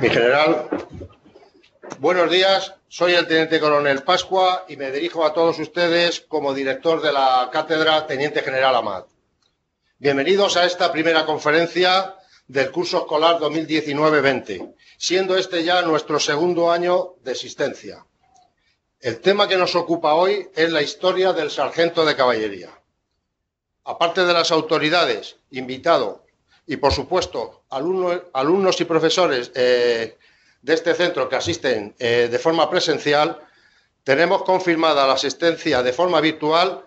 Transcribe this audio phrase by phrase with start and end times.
[0.00, 0.68] Mi general,
[1.98, 2.72] buenos días.
[2.86, 7.50] Soy el teniente coronel Pascua y me dirijo a todos ustedes como director de la
[7.52, 9.08] cátedra Teniente General Amat.
[9.98, 12.14] Bienvenidos a esta primera conferencia
[12.46, 18.06] del curso escolar 2019-20, siendo este ya nuestro segundo año de existencia.
[19.00, 22.70] El tema que nos ocupa hoy es la historia del sargento de caballería.
[23.82, 26.27] Aparte de las autoridades, invitado
[26.68, 30.18] y, por supuesto, alumnos, y profesores eh,
[30.60, 33.40] de este centro que asisten eh, de forma presencial,
[34.04, 36.84] tenemos confirmada la asistencia de forma virtual,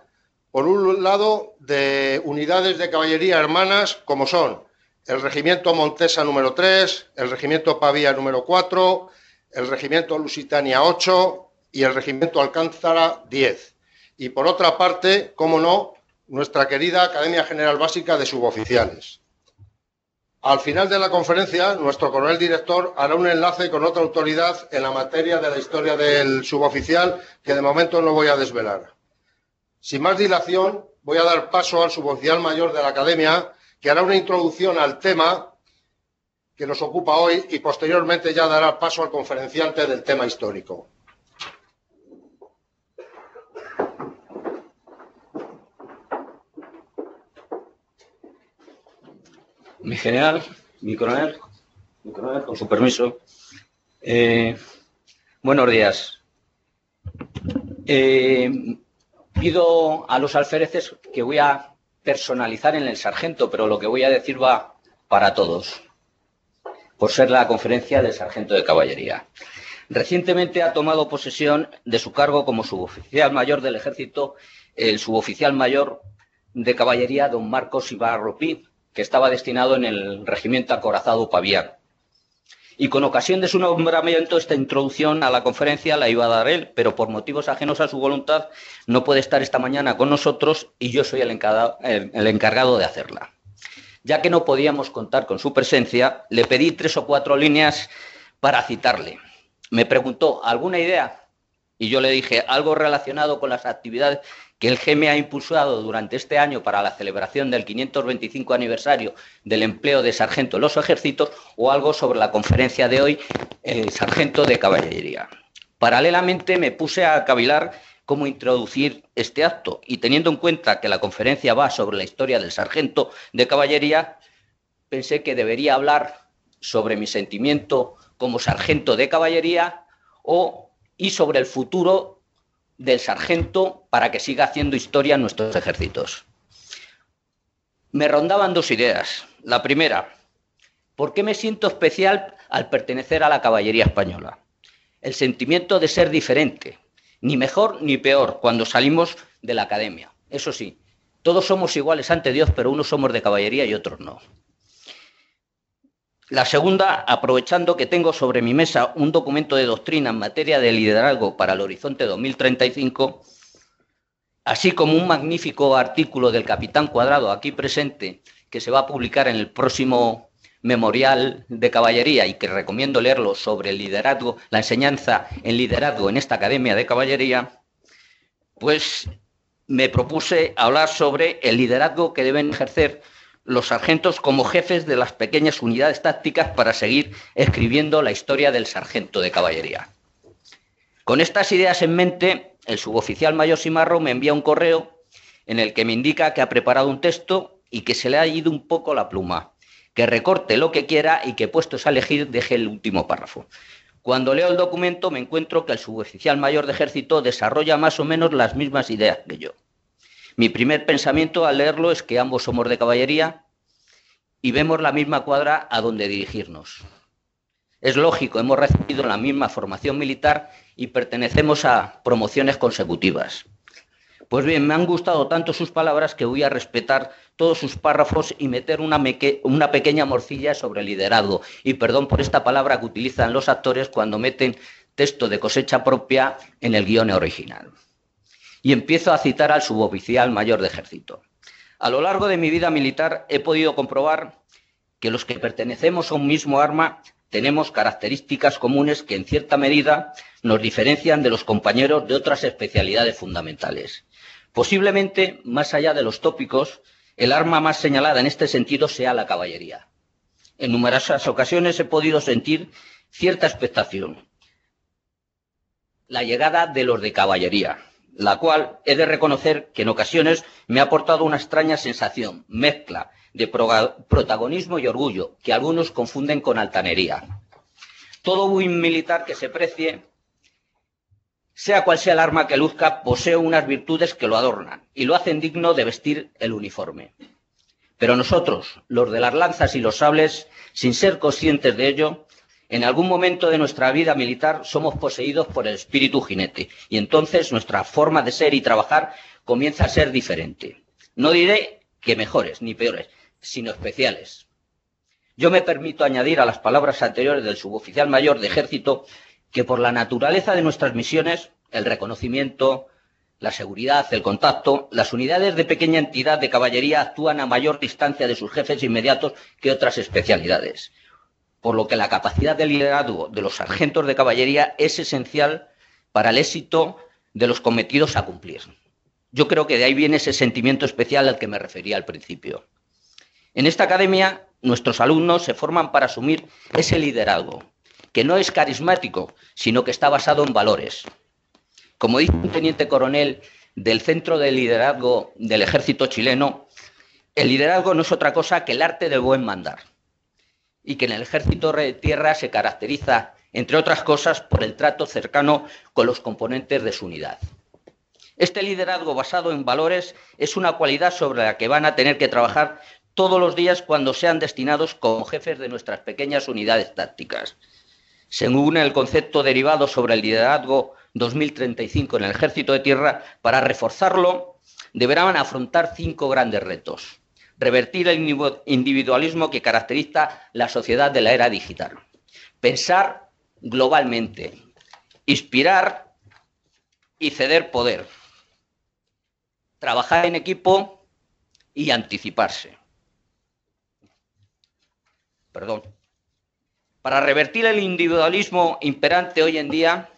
[0.52, 4.62] por un lado, de unidades de caballería hermanas, como son
[5.06, 9.10] el Regimiento Montesa número 3, el Regimiento Pavía número 4,
[9.50, 13.74] el Regimiento Lusitania 8 y el Regimiento Alcántara 10.
[14.18, 15.94] Y por otra parte, como no,
[16.28, 19.21] nuestra querida Academia General Básica de Suboficiales.
[20.42, 24.82] Al final de la conferencia, nuestro coronel director hará un enlace con otra autoridad en
[24.82, 28.92] la materia de la historia del suboficial que de momento no voy a desvelar.
[29.78, 34.02] Sin más dilación, voy a dar paso al suboficial mayor de la Academia, que hará
[34.02, 35.54] una introducción al tema
[36.56, 40.88] que nos ocupa hoy y posteriormente ya dará paso al conferenciante del tema histórico.
[49.82, 50.42] Mi general,
[50.80, 51.36] mi coronel,
[52.04, 53.18] mi coronel, con su permiso.
[54.00, 54.56] Eh,
[55.42, 56.20] buenos días.
[57.86, 58.76] Eh,
[59.32, 64.04] pido a los alféreces que voy a personalizar en el sargento, pero lo que voy
[64.04, 64.74] a decir va
[65.08, 65.82] para todos,
[66.96, 69.26] por ser la conferencia del sargento de caballería.
[69.88, 74.36] Recientemente ha tomado posesión de su cargo como suboficial mayor del ejército
[74.74, 76.00] el suboficial mayor
[76.54, 78.38] de caballería, don Marcos Ibarro
[78.92, 81.78] que estaba destinado en el regimiento acorazado Paviar.
[82.76, 86.48] Y con ocasión de su nombramiento, esta introducción a la conferencia la iba a dar
[86.48, 88.48] él, pero por motivos ajenos a su voluntad
[88.86, 93.30] no puede estar esta mañana con nosotros y yo soy el el encargado de hacerla.
[94.04, 97.88] Ya que no podíamos contar con su presencia, le pedí tres o cuatro líneas
[98.40, 99.20] para citarle.
[99.70, 101.28] Me preguntó, ¿alguna idea?
[101.78, 104.20] Y yo le dije, algo relacionado con las actividades
[104.62, 109.12] que el GEME ha impulsado durante este año para la celebración del 525 aniversario
[109.42, 113.18] del empleo de sargento en los ejércitos o algo sobre la conferencia de hoy,
[113.64, 115.28] el sargento de caballería.
[115.78, 117.72] Paralelamente me puse a cavilar
[118.04, 122.38] cómo introducir este acto y teniendo en cuenta que la conferencia va sobre la historia
[122.38, 124.20] del sargento de caballería,
[124.88, 126.28] pensé que debería hablar
[126.60, 129.86] sobre mi sentimiento como sargento de caballería
[130.22, 132.21] o, y sobre el futuro
[132.82, 136.24] del sargento para que siga haciendo historia en nuestros ejércitos.
[137.92, 139.24] Me rondaban dos ideas.
[139.44, 140.12] La primera,
[140.96, 144.40] ¿por qué me siento especial al pertenecer a la caballería española?
[145.00, 146.78] El sentimiento de ser diferente,
[147.20, 150.12] ni mejor ni peor cuando salimos de la academia.
[150.28, 150.80] Eso sí,
[151.22, 154.20] todos somos iguales ante Dios, pero unos somos de caballería y otros no.
[156.28, 160.72] La segunda, aprovechando que tengo sobre mi mesa un documento de doctrina en materia de
[160.72, 163.22] liderazgo para el horizonte 2035,
[164.44, 169.28] así como un magnífico artículo del capitán Cuadrado aquí presente, que se va a publicar
[169.28, 170.30] en el próximo
[170.62, 176.16] memorial de caballería y que recomiendo leerlo sobre el liderazgo, la enseñanza en liderazgo en
[176.16, 177.60] esta academia de caballería,
[178.58, 179.10] pues
[179.66, 183.02] me propuse hablar sobre el liderazgo que deben ejercer
[183.44, 188.66] los sargentos como jefes de las pequeñas unidades tácticas para seguir escribiendo la historia del
[188.66, 189.88] sargento de caballería.
[191.04, 195.02] Con estas ideas en mente, el suboficial mayor Simarro me envía un correo
[195.46, 198.26] en el que me indica que ha preparado un texto y que se le ha
[198.26, 199.52] ido un poco la pluma,
[199.94, 203.46] que recorte lo que quiera y que puestos a elegir deje el último párrafo.
[204.02, 208.04] Cuando leo el documento me encuentro que el suboficial mayor de ejército desarrolla más o
[208.04, 209.52] menos las mismas ideas que yo.
[210.36, 213.44] Mi primer pensamiento al leerlo es que ambos somos de caballería
[214.40, 216.84] y vemos la misma cuadra a donde dirigirnos.
[217.80, 223.44] Es lógico, hemos recibido la misma formación militar y pertenecemos a promociones consecutivas.
[224.28, 228.34] Pues bien, me han gustado tanto sus palabras que voy a respetar todos sus párrafos
[228.38, 231.42] y meter una, pequeña morcilla sobre el liderazgo.
[231.64, 234.56] Y perdón por esta palabra que utilizan los actores cuando meten
[234.94, 237.72] texto de cosecha propia en el guion original
[238.62, 241.22] y empiezo a citar al suboficial mayor de ejército.
[241.78, 244.40] A lo largo de mi vida militar he podido comprobar
[245.00, 250.12] que los que pertenecemos a un mismo arma tenemos características comunes que en cierta medida
[250.42, 254.04] nos diferencian de los compañeros de otras especialidades fundamentales.
[254.52, 256.82] Posiblemente, más allá de los tópicos,
[257.16, 259.88] el arma más señalada en este sentido sea la caballería.
[260.58, 262.70] En numerosas ocasiones he podido sentir
[263.10, 264.28] cierta expectación.
[266.06, 267.78] La llegada de los de caballería,
[268.14, 273.10] la cual he de reconocer que en ocasiones me ha aportado una extraña sensación, mezcla
[273.32, 277.40] de protagonismo y orgullo, que algunos confunden con altanería.
[278.22, 280.04] Todo buen militar que se precie,
[281.54, 285.14] sea cual sea el arma que luzca, posee unas virtudes que lo adornan y lo
[285.14, 287.14] hacen digno de vestir el uniforme.
[287.98, 292.26] Pero nosotros, los de las lanzas y los sables, sin ser conscientes de ello,
[292.72, 297.52] en algún momento de nuestra vida militar somos poseídos por el espíritu jinete y entonces
[297.52, 299.12] nuestra forma de ser y trabajar
[299.44, 300.82] comienza a ser diferente.
[301.14, 303.10] No diré que mejores ni peores,
[303.42, 304.46] sino especiales.
[305.36, 309.04] Yo me permito añadir a las palabras anteriores del suboficial mayor de ejército
[309.50, 312.86] que por la naturaleza de nuestras misiones, el reconocimiento,
[313.38, 318.26] la seguridad, el contacto, las unidades de pequeña entidad de caballería actúan a mayor distancia
[318.26, 320.90] de sus jefes inmediatos que otras especialidades,
[321.62, 325.68] por lo que la capacidad de liderazgo de los sargentos de caballería es esencial
[326.10, 326.98] para el éxito
[327.32, 328.60] de los cometidos a cumplir.
[329.30, 332.66] Yo creo que de ahí viene ese sentimiento especial al que me refería al principio.
[333.54, 337.62] En esta academia, nuestros alumnos se forman para asumir ese liderazgo,
[338.10, 341.04] que no es carismático, sino que está basado en valores.
[341.96, 343.40] Como dice un teniente coronel
[343.76, 346.66] del Centro de Liderazgo del Ejército chileno,
[347.36, 349.78] el liderazgo no es otra cosa que el arte del buen mandar,
[350.84, 355.06] y que en el Ejército de Tierra se caracteriza, entre otras cosas, por el trato
[355.06, 357.38] cercano con los componentes de su unidad.
[358.36, 362.28] Este liderazgo basado en valores es una cualidad sobre la que van a tener que
[362.28, 362.80] trabajar
[363.14, 367.56] todos los días cuando sean destinados como jefes de nuestras pequeñas unidades tácticas.
[368.28, 374.56] Según el concepto derivado sobre el liderazgo 2035 en el Ejército de Tierra, para reforzarlo
[374.94, 377.21] deberán afrontar cinco grandes retos.
[377.62, 378.18] Revertir el
[378.66, 381.98] individualismo que caracteriza la sociedad de la era digital.
[382.58, 383.30] Pensar
[383.60, 384.60] globalmente.
[385.26, 386.12] Inspirar
[387.18, 388.06] y ceder poder.
[389.78, 391.06] Trabajar en equipo
[391.72, 392.82] y anticiparse
[395.52, 395.82] perdón.
[397.02, 400.10] Para revertir el individualismo imperante hoy en día,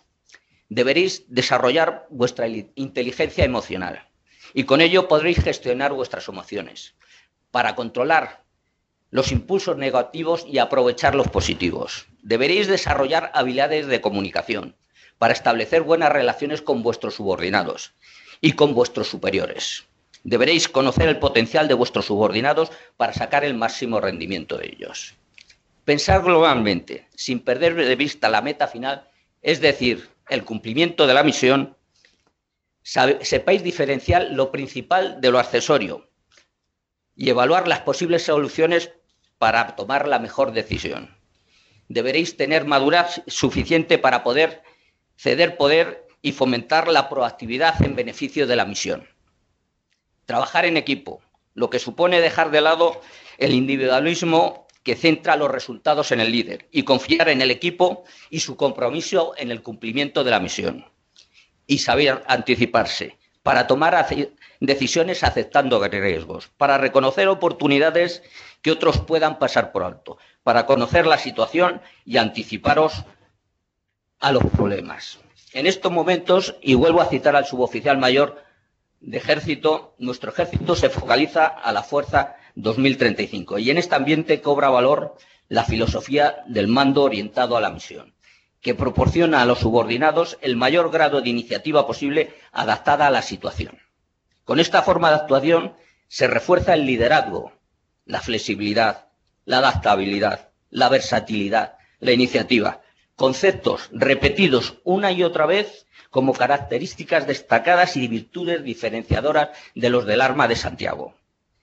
[0.69, 4.09] deberéis desarrollar vuestra inteligencia emocional
[4.55, 6.95] y con ello podréis gestionar vuestras emociones
[7.55, 8.43] para controlar
[9.13, 12.07] los impulsos negativos y aprovechar los positivos.
[12.21, 14.75] Deberéis desarrollar habilidades de comunicación
[15.19, 17.95] para establecer buenas relaciones con vuestros subordinados
[18.41, 19.85] y con vuestros superiores.
[20.25, 25.15] Deberéis conocer el potencial de vuestros subordinados para sacar el máximo rendimiento de ellos.
[25.85, 29.09] Pensar globalmente, sin perder de vista la meta final,
[29.43, 31.77] es decir, el cumplimiento de la misión,
[32.83, 36.09] sepáis diferenciar lo principal de lo accesorio
[37.17, 38.93] y evaluar las posibles soluciones
[39.39, 41.17] para tomar la mejor decisión.
[41.89, 44.63] Deberéis tener madurez suficiente para poder
[45.17, 49.07] ceder poder y fomentar la proactividad en beneficio de la misión.
[50.27, 51.23] Trabajar en equipo,
[51.53, 53.01] lo que supone dejar de lado
[53.39, 58.41] el individualismo que centra los resultados en el líder y confiar en el equipo y
[58.41, 60.87] su compromiso en el cumplimiento de la misión.
[61.67, 63.95] Y saber anticiparse para tomar
[64.67, 68.23] decisiones aceptando riesgos, para reconocer oportunidades
[68.63, 73.05] que otros puedan pasar por alto, para conocer la situación y anticiparos
[74.21, 75.19] a los problemas.
[75.53, 78.43] En estos momentos, y vuelvo a citar al suboficial mayor
[79.01, 83.59] de ejército, nuestro ejército se focaliza a la fuerza 2035.
[83.59, 85.17] Y en este ambiente cobra valor
[85.49, 88.15] la filosofía del mando orientado a la misión,
[88.61, 93.84] que proporciona a los subordinados el mayor grado de iniciativa posible adaptada a la situación.
[94.45, 95.75] Con esta forma de actuación
[96.09, 97.53] se refuerza el liderazgo,
[98.05, 99.09] la flexibilidad,
[99.47, 102.83] la adaptabilidad, la versatilidad, la iniciativa,
[103.17, 110.21] conceptos repetidos una y otra vez como características destacadas y virtudes diferenciadoras de los del
[110.21, 111.15] arma de Santiago.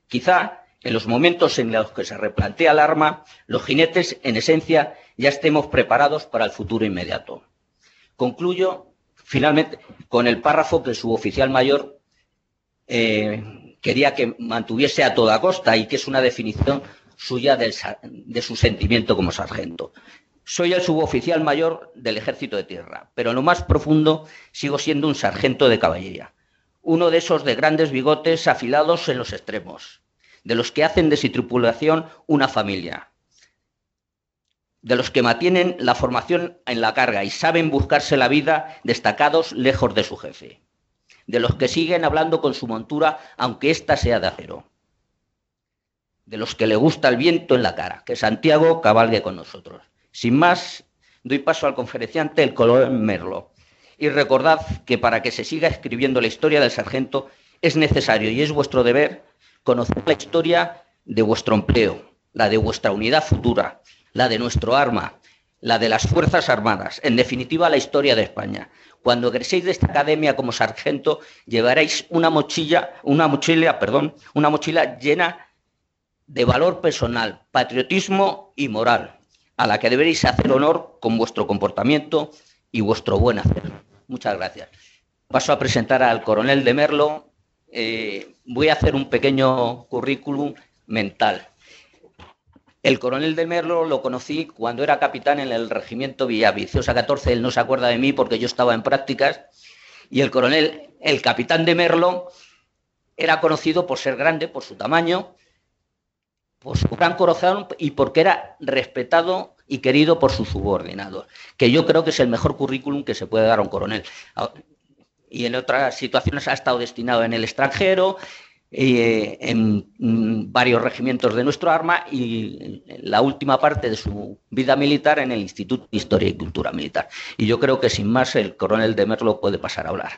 [0.08, 4.96] Quizá en los momentos en los que se replantea el arma, los jinetes, en esencia,
[5.16, 7.44] ya estemos preparados para el futuro inmediato.
[8.16, 12.01] Concluyo, finalmente, con el párrafo que su oficial mayor
[12.94, 16.84] eh, quería que mantuviese a toda costa y que es una definición
[17.16, 19.94] suya de su sentimiento como sargento.
[20.44, 25.08] Soy el suboficial mayor del Ejército de Tierra, pero en lo más profundo sigo siendo
[25.08, 26.34] un sargento de caballería,
[26.82, 30.02] uno de esos de grandes bigotes afilados en los extremos,
[30.44, 33.12] de los que hacen de su tripulación una familia,
[34.82, 39.54] de los que mantienen la formación en la carga y saben buscarse la vida destacados
[39.54, 40.62] lejos de su jefe,
[41.28, 44.66] de los que siguen hablando con su montura aunque ésta sea de acero,
[46.26, 49.82] de los que le gusta el viento en la cara, que Santiago cabalgue con nosotros.
[50.12, 50.86] Sin más,
[51.24, 53.52] doy paso al conferenciante, el coronel Merlo.
[53.98, 57.30] Y recordad que para que se siga escribiendo la historia del sargento
[57.62, 59.24] es necesario y es vuestro deber
[59.64, 63.82] conocer la historia de vuestro empleo, la de vuestra unidad futura,
[64.14, 65.20] la de nuestro arma,
[65.60, 68.70] la de las Fuerzas Armadas, en definitiva la historia de España.
[69.04, 75.00] Cuando egreséis de esta academia como sargento, llevaréis una mochila, una mochila, perdón, una mochila
[75.00, 75.48] llena
[76.28, 79.20] de valor personal, patriotismo y moral,
[79.58, 82.32] a la que deberéis hacer honor con vuestro comportamiento
[82.72, 83.64] y vuestro buen hacer.
[84.08, 84.70] Muchas gracias.
[85.28, 87.34] Paso a presentar al coronel de Merlo.
[87.72, 90.54] Eh, voy a hacer un pequeño currículum
[90.88, 91.48] mental.
[92.84, 97.34] El coronel de Merlo lo conocí cuando era capitán en el regimiento Villaviciosa 14.
[97.34, 99.42] Él no se acuerda de mí porque yo estaba en prácticas.
[100.10, 102.32] Y el coronel, el capitán de Merlo,
[103.16, 105.36] era conocido por ser grande, por su tamaño,
[106.58, 111.86] por su gran corazón y porque era respetado y querido por sus subordinados, que yo
[111.86, 114.04] creo que es el mejor currículum que se puede dar a un coronel.
[115.30, 118.18] Y en otras situaciones ha estado destinado en el extranjero,
[118.74, 124.78] eh, en mm, varios regimientos de nuestro arma y la última parte de su vida
[124.78, 127.10] militar en el Instituto de Historia y Cultura Militar.
[127.36, 130.14] Y yo creo que sin más el coronel de Merlo puede pasar a hablar.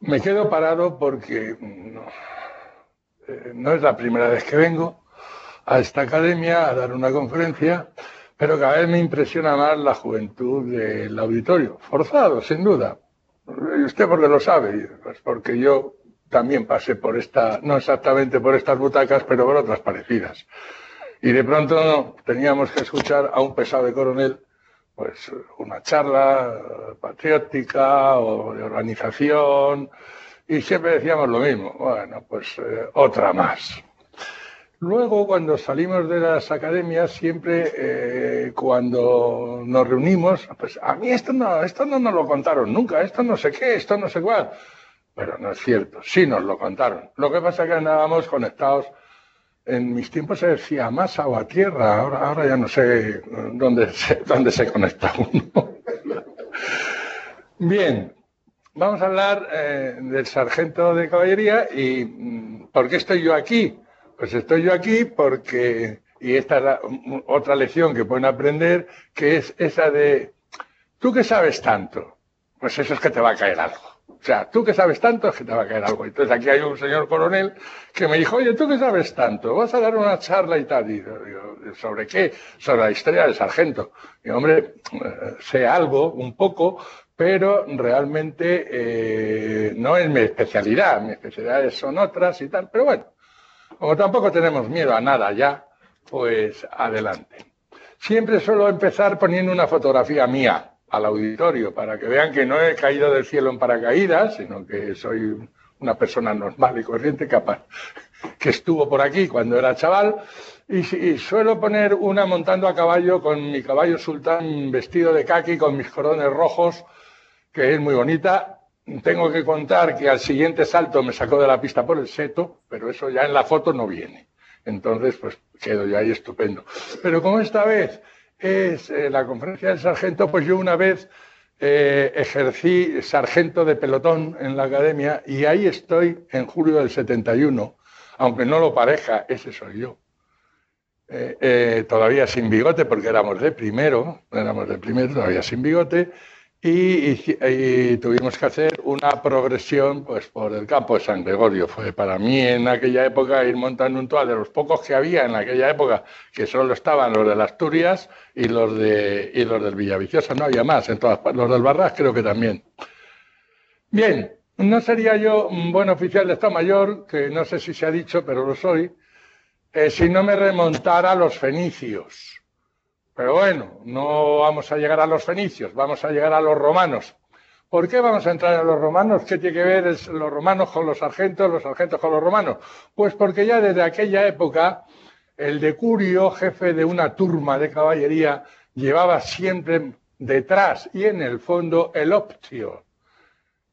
[0.00, 2.06] Me quedo parado porque no,
[3.28, 4.99] eh, no es la primera vez que vengo
[5.70, 7.90] a esta academia a dar una conferencia,
[8.36, 11.78] pero cada vez me impresiona más la juventud del auditorio.
[11.78, 12.98] Forzado, sin duda.
[13.78, 14.88] ¿Y usted porque lo sabe?
[15.00, 15.94] Pues porque yo
[16.28, 20.44] también pasé por esta, no exactamente por estas butacas, pero por otras parecidas.
[21.22, 24.40] Y de pronto teníamos que escuchar a un pesado de coronel,
[24.96, 29.88] pues una charla patriótica o de organización,
[30.48, 31.76] y siempre decíamos lo mismo.
[31.78, 33.84] Bueno, pues eh, otra más.
[34.82, 41.34] Luego, cuando salimos de las academias, siempre eh, cuando nos reunimos, pues a mí esto
[41.34, 44.50] no, esto no nos lo contaron nunca, esto no sé qué, esto no sé cuál.
[45.14, 47.10] Pero no es cierto, sí nos lo contaron.
[47.16, 48.86] Lo que pasa es que andábamos conectados.
[49.66, 53.20] En mis tiempos se decía masa o a tierra, ahora, ahora ya no sé
[53.52, 55.76] dónde se, dónde se conecta uno.
[57.58, 58.14] Bien,
[58.72, 63.78] vamos a hablar eh, del sargento de caballería y mm, ¿por qué estoy yo aquí?
[64.20, 66.80] Pues estoy yo aquí porque, y esta es la,
[67.26, 70.34] otra lección que pueden aprender, que es esa de,
[70.98, 72.18] tú que sabes tanto,
[72.58, 73.80] pues eso es que te va a caer algo.
[74.08, 76.04] O sea, tú que sabes tanto es que te va a caer algo.
[76.04, 77.54] Entonces aquí hay un señor coronel
[77.94, 80.90] que me dijo, oye, tú que sabes tanto, vas a dar una charla y tal.
[80.90, 82.34] Y digo, ¿sobre qué?
[82.58, 83.92] Sobre la historia del sargento.
[84.22, 86.84] Y hombre, eh, sé algo, un poco,
[87.16, 91.00] pero realmente eh, no es mi especialidad.
[91.00, 92.68] Mi especialidades son otras y tal.
[92.70, 93.06] Pero bueno,
[93.80, 95.64] como tampoco tenemos miedo a nada ya,
[96.10, 97.46] pues adelante.
[97.98, 102.74] Siempre suelo empezar poniendo una fotografía mía al auditorio para que vean que no he
[102.74, 107.64] caído del cielo en paracaídas, sino que soy una persona normal y corriente capaz,
[108.38, 110.16] que estuvo por aquí cuando era chaval.
[110.68, 115.74] Y, suelo poner una montando a caballo con mi caballo sultán vestido de kaki, con
[115.74, 116.84] mis corones rojos,
[117.50, 118.59] que es muy bonita,
[118.98, 122.62] tengo que contar que al siguiente salto me sacó de la pista por el seto,
[122.68, 124.28] pero eso ya en la foto no viene.
[124.64, 126.64] Entonces, pues quedo yo ahí estupendo.
[127.02, 128.00] Pero como esta vez
[128.38, 131.08] es eh, la conferencia del sargento, pues yo una vez
[131.58, 137.76] eh, ejercí sargento de pelotón en la academia y ahí estoy en julio del 71,
[138.18, 139.98] aunque no lo pareja, ese soy yo.
[141.12, 146.12] Eh, todavía sin bigote, porque éramos de primero, éramos de primero, todavía sin bigote,
[146.62, 151.66] y, tuvimos que hacer una progresión pues, por el campo de San Gregorio.
[151.66, 155.24] Fue para mí en aquella época ir montando un toal de los pocos que había
[155.24, 159.74] en aquella época, que solo estaban los de Asturias y los, de, y los del
[159.74, 162.62] Villaviciosa, no había más, en todas, los del Barras creo que también.
[163.90, 167.86] Bien, no sería yo un buen oficial de Estado Mayor, que no sé si se
[167.86, 168.92] ha dicho, pero lo soy,
[169.72, 172.39] eh, si no me remontara a los fenicios
[173.20, 177.14] pero bueno, no vamos a llegar a los fenicios, vamos a llegar a los romanos.
[177.68, 179.24] ¿Por qué vamos a entrar a los romanos?
[179.24, 182.56] ¿Qué tiene que ver los romanos con los sargentos, los sargentos con los romanos?
[182.94, 184.84] Pues porque ya desde aquella época
[185.36, 191.92] el decurio, jefe de una turma de caballería, llevaba siempre detrás y en el fondo
[191.94, 192.84] el optio,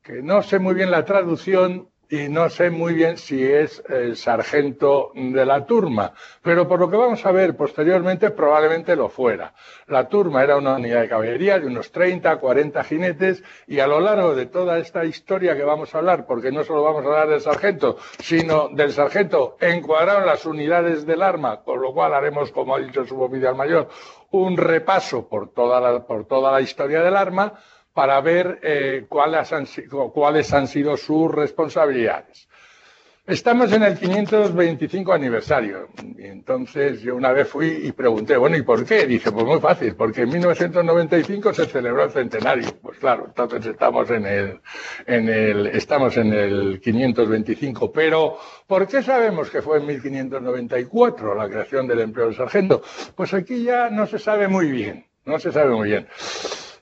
[0.04, 4.16] que no sé muy bien la traducción, y no sé muy bien si es el
[4.16, 9.54] sargento de la turma, pero por lo que vamos a ver posteriormente probablemente lo fuera.
[9.88, 14.00] La turma era una unidad de caballería de unos 30, 40 jinetes y a lo
[14.00, 17.30] largo de toda esta historia que vamos a hablar, porque no solo vamos a hablar
[17.30, 22.52] del sargento, sino del sargento encuadrado en las unidades del arma, con lo cual haremos,
[22.52, 23.90] como ha dicho el suboficial mayor,
[24.32, 27.54] un repaso por toda la, por toda la historia del arma,
[27.98, 29.52] para ver eh, cuáles,
[30.54, 32.48] han, sido sus responsabilidades.
[33.26, 35.88] Estamos en el 525 aniversario.
[36.20, 39.08] Entonces yo una vez fui y pregunté, bueno, ¿y por qué?
[39.08, 42.68] Dice, pues muy fácil, porque en 1995 se celebró el centenario.
[42.84, 44.60] Pues claro, entonces estamos en el,
[45.08, 47.92] en el, estamos en el 525.
[47.92, 48.38] Pero,
[48.68, 52.84] ¿por qué sabemos que fue en 1594 la creación del empleo del sargento?
[53.16, 56.08] Pues aquí ya no se sabe muy bien, no se sabe muy bien.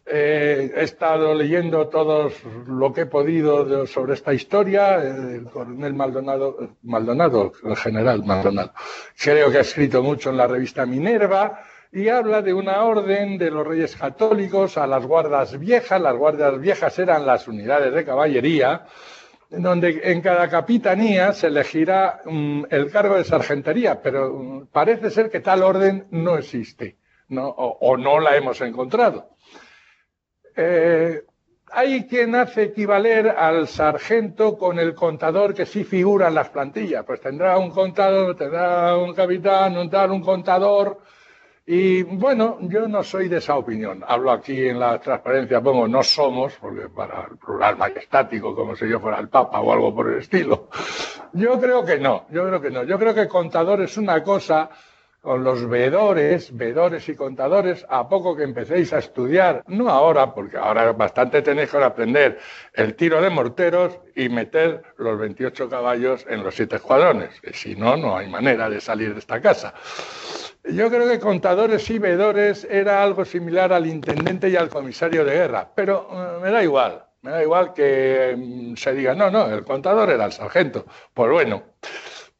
[0.07, 2.29] Eh, he estado leyendo todo
[2.67, 4.97] lo que he podido sobre esta historia.
[4.97, 8.71] El coronel Maldonado, Maldonado, el general Maldonado,
[9.17, 11.59] creo que ha escrito mucho en la revista Minerva
[11.91, 15.99] y habla de una orden de los reyes católicos a las guardas viejas.
[15.99, 18.85] Las guardas viejas eran las unidades de caballería,
[19.49, 25.31] donde en cada capitanía se elegirá mm, el cargo de sargentería, pero mm, parece ser
[25.31, 26.97] que tal orden no existe
[27.31, 29.35] o no la hemos encontrado.
[30.55, 31.23] Eh,
[31.71, 37.03] hay quien hace equivaler al sargento con el contador que sí figura en las plantillas.
[37.03, 40.99] Pues tendrá un contador, tendrá un capitán, un tal, un contador.
[41.67, 44.03] Y bueno, yo no soy de esa opinión.
[44.07, 48.87] Hablo aquí en la transparencia, pongo no somos, porque para el plural majestático, como si
[48.87, 50.69] yo fuera el Papa o algo por el estilo.
[51.33, 52.83] Yo creo que no, yo creo que no.
[52.83, 54.69] Yo creo que contador es una cosa
[55.25, 60.55] con los veedores, veedores y contadores, a poco que empecéis a estudiar, no ahora, porque
[60.55, 62.37] ahora bastante tenéis que aprender
[62.73, 67.75] el tiro de morteros y meter los 28 caballos en los siete escuadrones, que si
[67.75, 69.73] no, no hay manera de salir de esta casa.
[70.63, 75.33] Yo creo que contadores y veedores era algo similar al intendente y al comisario de
[75.33, 79.47] guerra, pero eh, me da igual, me da igual que mm, se diga, no, no,
[79.47, 80.85] el contador era el sargento.
[81.15, 81.63] Pues bueno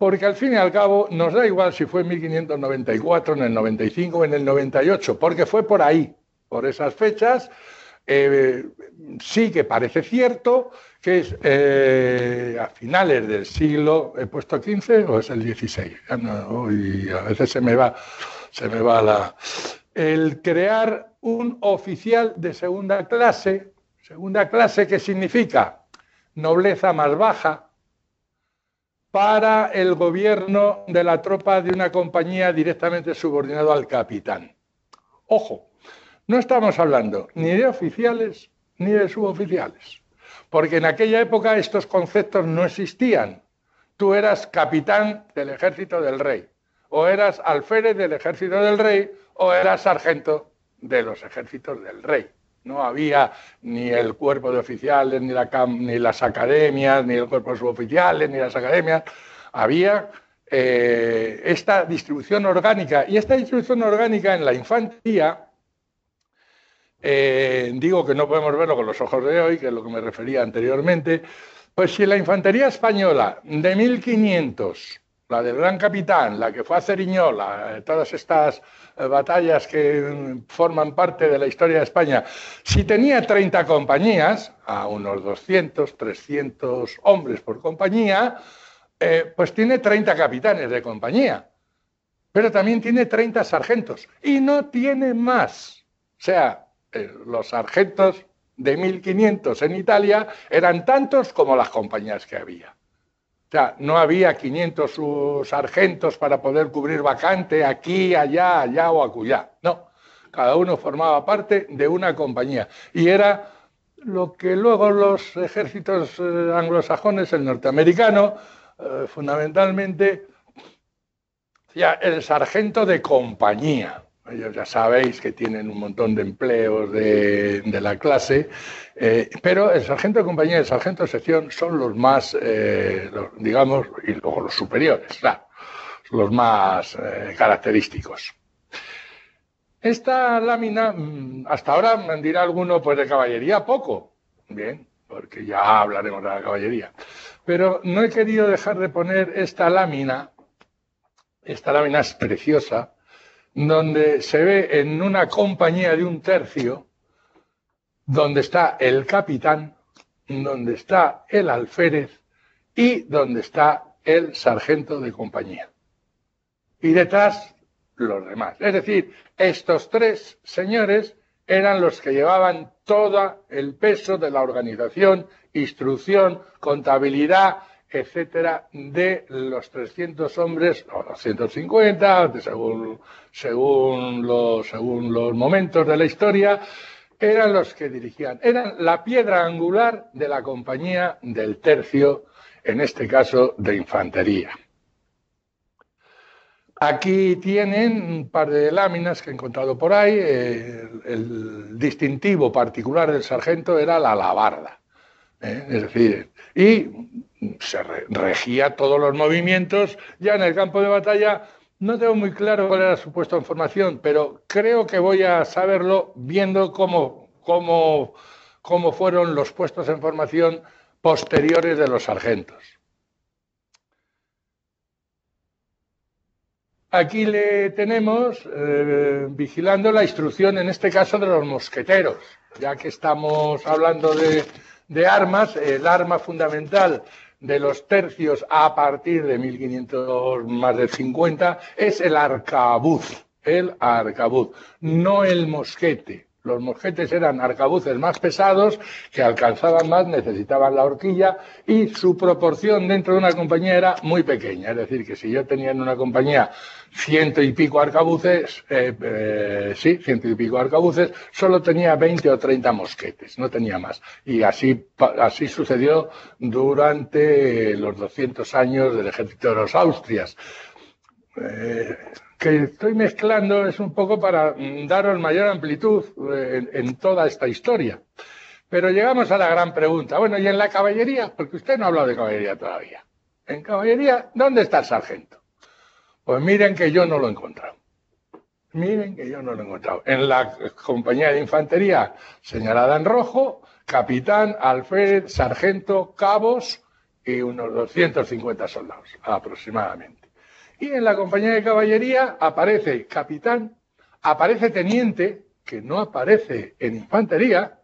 [0.06, 3.54] porque al fin y al cabo nos da igual si fue en 1594, en el
[3.56, 6.16] 95 o en el 98, porque fue por ahí,
[6.48, 7.50] por esas fechas.
[8.06, 8.66] Eh,
[9.20, 10.70] sí que parece cierto
[11.02, 15.94] que es eh, a finales del siglo, he puesto 15 o es el 16,
[16.70, 17.96] y a veces se me va,
[18.52, 19.36] se me va la...
[19.96, 25.82] El crear un oficial de segunda clase, segunda clase que significa
[26.36, 27.66] nobleza más baja,
[29.16, 34.54] para el gobierno de la tropa de una compañía directamente subordinado al capitán.
[35.28, 35.70] Ojo,
[36.28, 40.02] no estamos hablando ni de oficiales ni de suboficiales,
[40.50, 43.42] porque en aquella época estos conceptos no existían.
[43.96, 46.50] Tú eras capitán del ejército del rey,
[46.90, 50.52] o eras alférez del ejército del rey, o eras sargento
[50.82, 52.30] de los ejércitos del rey.
[52.66, 55.32] No había ni el cuerpo de oficiales, ni,
[56.00, 59.04] las academias, ni el cuerpo de suboficiales, ni las academias.
[59.54, 60.10] Había
[60.48, 63.06] eh, esta distribución orgánica.
[63.08, 65.48] Y esta distribución orgánica en la infantería,
[67.02, 69.92] eh, digo que no podemos verlo con los ojos de hoy, que es lo que
[69.92, 71.22] me refería anteriormente,
[71.76, 76.82] pues si la infantería española de 1500 la del Gran Capitán, la que fue a
[76.82, 78.62] Ceriñola, todas estas
[78.96, 82.24] eh, batallas que forman parte de la historia de España,
[82.64, 88.38] si tenía 30 compañías, a unos 200, 300 hombres por compañía,
[89.00, 91.50] eh, pues tiene 30 capitanes de compañía,
[92.32, 95.86] pero también tiene 30 sargentos y no tiene más.
[96.20, 98.26] O sea, eh, los sargentos
[98.58, 102.75] de 1500 en Italia eran tantos como las compañías que había.
[103.48, 109.52] O sea, no había 500 sargentos para poder cubrir vacante aquí, allá, allá o acullá.
[109.62, 109.92] No,
[110.32, 112.68] cada uno formaba parte de una compañía.
[112.94, 113.52] Y era
[113.98, 118.36] lo que luego los ejércitos eh, anglosajones, el norteamericano,
[118.80, 120.28] eh, fundamentalmente,
[121.74, 124.05] ya el sargento de compañía.
[124.28, 128.50] Ellos ya sabéis que tienen un montón de empleos de, la clase,
[128.96, 133.12] eh, pero el sargento de compañía y el sargento de sección son los más, eh,
[133.38, 135.20] digamos, y luego los superiores,
[136.10, 138.34] los más eh, característicos.
[139.80, 144.16] Esta lámina, mm, hasta ahora me dirá alguno, pues de caballería poco,
[144.50, 146.92] bien, porque ya hablaremos de la caballería,
[147.46, 150.32] pero no he querido dejar de poner esta lámina,
[151.44, 152.95] esta lámina es preciosa,
[153.56, 156.88] donde se ve en una compañía de un tercio,
[158.06, 159.76] donde está el capitán,
[160.28, 162.22] donde está el alférez
[162.76, 165.70] y donde está el sargento de compañía.
[166.82, 167.56] Y detrás
[167.96, 168.58] los demás.
[168.60, 171.16] Es decir, estos tres señores
[171.48, 179.70] eran los que llevaban todo el peso de la organización, instrucción, contabilidad, etcétera, de los
[179.70, 183.00] 300 hombres, o 250, según,
[183.32, 186.62] según, los, según los momentos de la historia,
[187.20, 188.40] eran los que dirigían.
[188.42, 192.26] Eran la piedra angular de la compañía del tercio,
[192.64, 194.52] en este caso de infantería.
[196.78, 200.18] Aquí tienen un par de láminas que he encontrado por ahí.
[200.18, 204.80] El, distintivo particular del sargento era la alabarda.
[205.42, 205.66] ¿eh?
[205.70, 207.25] Es decir, y
[207.60, 209.98] se regía todos los movimientos.
[210.20, 211.48] Ya en el campo de batalla
[211.80, 215.44] no tengo muy claro cuál era su puesto en formación, pero creo que voy a
[215.46, 218.14] saberlo viendo cómo, cómo,
[218.62, 220.62] cómo fueron los puestos en formación
[221.02, 222.64] posteriores de los sargentos.
[226.96, 232.18] Aquí le tenemos eh, vigilando la instrucción, en este caso, de los mosqueteros,
[232.58, 237.04] ya que estamos hablando de, armas, el arma fundamental
[237.46, 244.50] de los tercios a partir de 1500 más de 50 es el arcabuz, el arcabuz,
[244.80, 246.28] no el mosquete.
[246.46, 248.80] Los mosquetes eran arcabuces más pesados
[249.12, 254.22] que alcanzaban más, necesitaban la horquilla y su proporción dentro de una compañía era muy
[254.22, 254.70] pequeña.
[254.70, 256.52] Es decir, que si yo tenía en una compañía
[256.94, 262.38] ciento y pico arcabuces, eh, eh, sí, ciento y pico arcabuces, solo tenía 20 o
[262.38, 264.02] 30 mosquetes, no tenía más.
[264.24, 264.88] Y así,
[265.20, 270.38] así sucedió durante los 200 años del ejército de los Austrias.
[271.38, 271.98] Eh,
[272.38, 274.56] que estoy mezclando es un poco para
[274.88, 278.02] daros mayor amplitud eh, en, toda esta historia.
[278.70, 280.18] Pero llegamos a la gran pregunta.
[280.18, 281.34] Bueno, ¿y en la caballería?
[281.36, 283.06] Porque usted no ha hablado de caballería todavía.
[283.46, 285.42] En caballería, ¿dónde está el sargento?
[286.24, 287.76] Pues miren que yo no lo he encontrado.
[288.74, 290.04] Miren que yo no lo he encontrado.
[290.06, 296.84] En la compañía de infantería señalada en rojo, capitán, alférez, sargento, cabos
[297.24, 300.25] y unos 250 soldados aproximadamente.
[300.94, 303.76] En la compañía de caballería aparece capitán,
[304.22, 307.80] aparece teniente, que no aparece en infantería,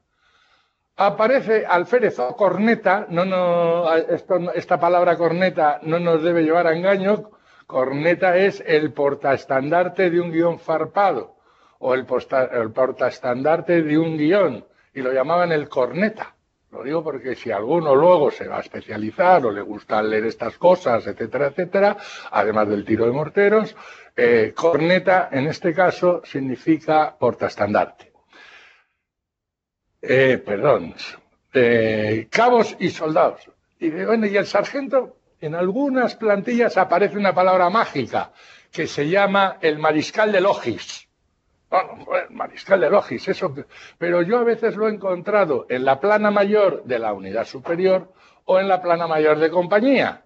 [0.95, 3.91] aparece alférez o corneta, no, no,
[4.53, 7.31] esta palabra corneta no nos debe llevar a engaño,
[7.65, 11.37] corneta es el portaestandarte de un guion farpado
[11.79, 12.05] o el,
[12.51, 16.35] el portaestandarte de un guion, y lo llamaban el corneta.
[16.71, 20.57] Lo digo porque si alguno luego se va a especializar o le gusta leer estas
[20.57, 21.97] cosas, etcétera, etcétera,
[22.31, 23.75] además del tiro de morteros,
[24.15, 28.13] eh, corneta en este caso significa portaestandarte.
[30.01, 30.95] Eh, perdón,
[31.53, 33.51] eh, cabos y soldados.
[33.77, 38.31] Y, bueno, y el sargento, en algunas plantillas aparece una palabra mágica
[38.71, 41.10] que se llama el mariscal de logis.
[41.71, 43.55] Bueno, mariscal de logis, eso.
[43.97, 48.11] Pero yo a veces lo he encontrado en la plana mayor de la unidad superior
[48.43, 50.25] o en la plana mayor de compañía.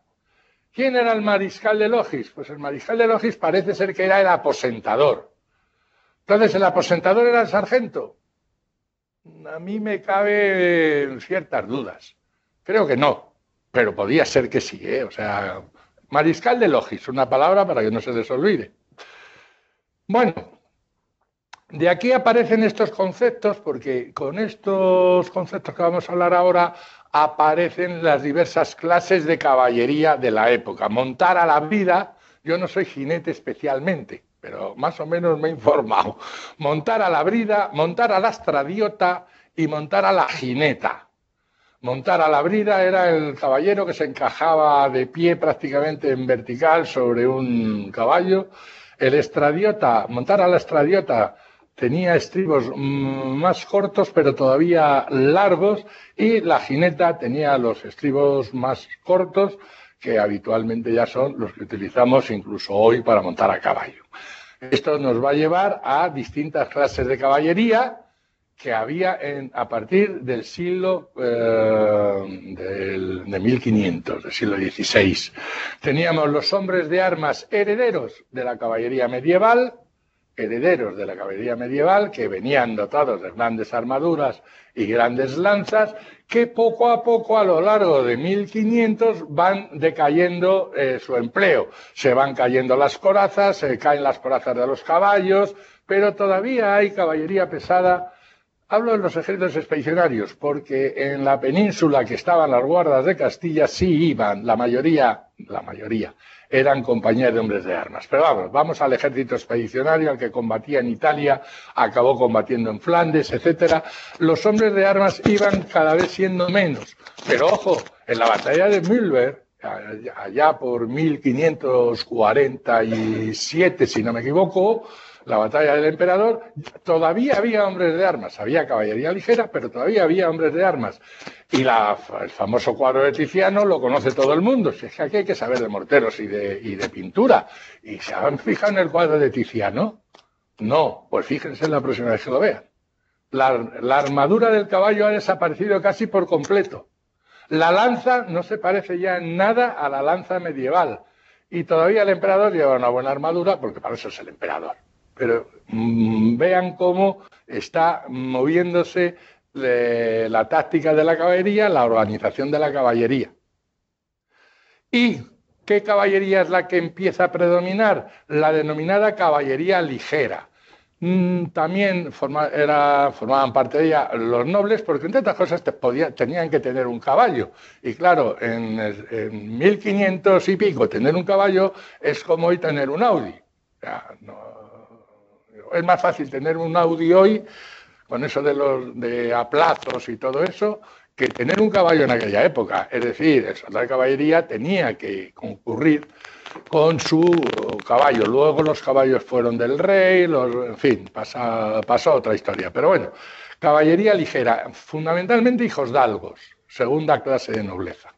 [0.74, 2.32] ¿Quién era el mariscal de logis?
[2.32, 5.32] Pues el mariscal de logis parece ser que era el aposentador.
[6.22, 8.18] Entonces, ¿el aposentador era el sargento?
[9.46, 12.16] A mí me cabe ciertas dudas.
[12.64, 13.34] Creo que no,
[13.72, 15.04] pero podía ser que sí, ¿eh?
[15.04, 15.62] O sea,
[16.10, 18.72] mariscal de logis, una palabra para que no se les olvide.
[20.08, 20.55] Bueno,
[21.78, 26.74] de aquí aparecen estos conceptos, porque con estos conceptos que vamos a hablar ahora
[27.12, 30.88] aparecen las diversas clases de caballería de la época.
[30.88, 35.52] Montar a la vida, yo no soy jinete especialmente, pero más o menos me he
[35.52, 36.18] informado.
[36.60, 41.10] Montar a la brida, montar a la estradiota y montar a la jineta.
[41.82, 46.88] Montar a la brida era el caballero que se encajaba de pie prácticamente en vertical
[46.88, 48.48] sobre un caballo.
[48.98, 51.36] El estradiota, montar a la estradiota
[51.76, 55.86] tenía estribos mm, más cortos pero todavía largos
[56.16, 59.58] y la jineta tenía los estribos más cortos
[60.00, 64.04] que habitualmente ya son los que utilizamos incluso hoy para montar a caballo.
[64.60, 68.06] Esto nos va a llevar a distintas clases de caballería
[68.58, 75.34] que había en, a partir del siglo eh, de 1500, del siglo XVI.
[75.82, 79.74] Teníamos los hombres de armas herederos de la caballería medieval,
[80.36, 84.42] herederos de la caballería medieval que venían dotados de grandes armaduras
[84.74, 85.96] y grandes lanzas
[86.28, 91.70] que poco a poco a lo largo de 1500 van decayendo eh, su empleo.
[91.94, 96.92] Se van cayendo las corazas, se caen las corazas de los caballos, pero todavía hay
[96.92, 98.12] caballería pesada
[98.68, 103.68] Hablo de los ejércitos expedicionarios porque en la península que estaban las guardas de Castilla
[103.68, 106.16] sí iban, la mayoría, la mayoría,
[106.60, 108.08] eran compañías de hombres de armas.
[108.10, 111.42] Pero vamos, vamos al ejército expedicionario, al que combatía en Italia,
[111.76, 113.84] acabó combatiendo en Flandes, etcétera.
[114.20, 116.96] Los hombres de armas iban cada vez siendo menos.
[117.28, 119.44] Pero ojo, en la batalla de Mühlberg,
[120.16, 124.88] allá por 1547, si no me equivoco,
[125.26, 126.44] la batalla del emperador,
[126.84, 131.02] todavía había hombres de armas, había caballería ligera, pero todavía había hombres de armas.
[131.56, 134.74] Y la, el famoso cuadro de Tiziano lo conoce todo el mundo.
[134.74, 137.48] Si es que aquí hay que saber de morteros y de, y de pintura.
[137.82, 140.02] ¿Y se han fijado en el cuadro de Tiziano?
[140.60, 142.66] No, pues fíjense en la próxima vez que lo vean.
[143.32, 146.90] La, la armadura del caballo ha desaparecido casi por completo.
[147.48, 151.04] La lanza no se parece ya en nada a la lanza medieval.
[151.50, 154.76] Y todavía el emperador lleva una buena armadura, porque para eso es el emperador
[155.16, 159.16] pero mm, vean cómo está moviéndose
[159.56, 163.32] la táctica de la caballería, la organización de la caballería.
[164.92, 165.20] ¿Y
[165.66, 168.10] qué caballería es la que empieza a predominar?
[168.28, 170.50] La denominada caballería ligera.
[171.00, 175.64] Mm, también formaban parte de ella los nobles, porque entre otras cosas
[176.16, 177.52] tenían que tener un caballo.
[177.82, 178.80] Y claro, en,
[179.12, 183.36] en 1500 y pico tener un caballo es como hoy tener un Audi.
[185.74, 187.46] es más fácil tener un Audi hoy,
[188.08, 190.82] con eso de los de aplazos y todo eso,
[191.16, 192.90] que tener un caballo en aquella época.
[192.92, 196.08] Es decir, el soldado de caballería tenía que concurrir
[196.70, 197.24] con su
[197.88, 198.26] caballo.
[198.26, 202.72] Luego los caballos fueron del rey, en fin, pasó otra historia.
[202.72, 203.12] Pero bueno,
[203.60, 208.15] caballería ligera, fundamentalmente hijos dalgos, segunda clase de nobleza.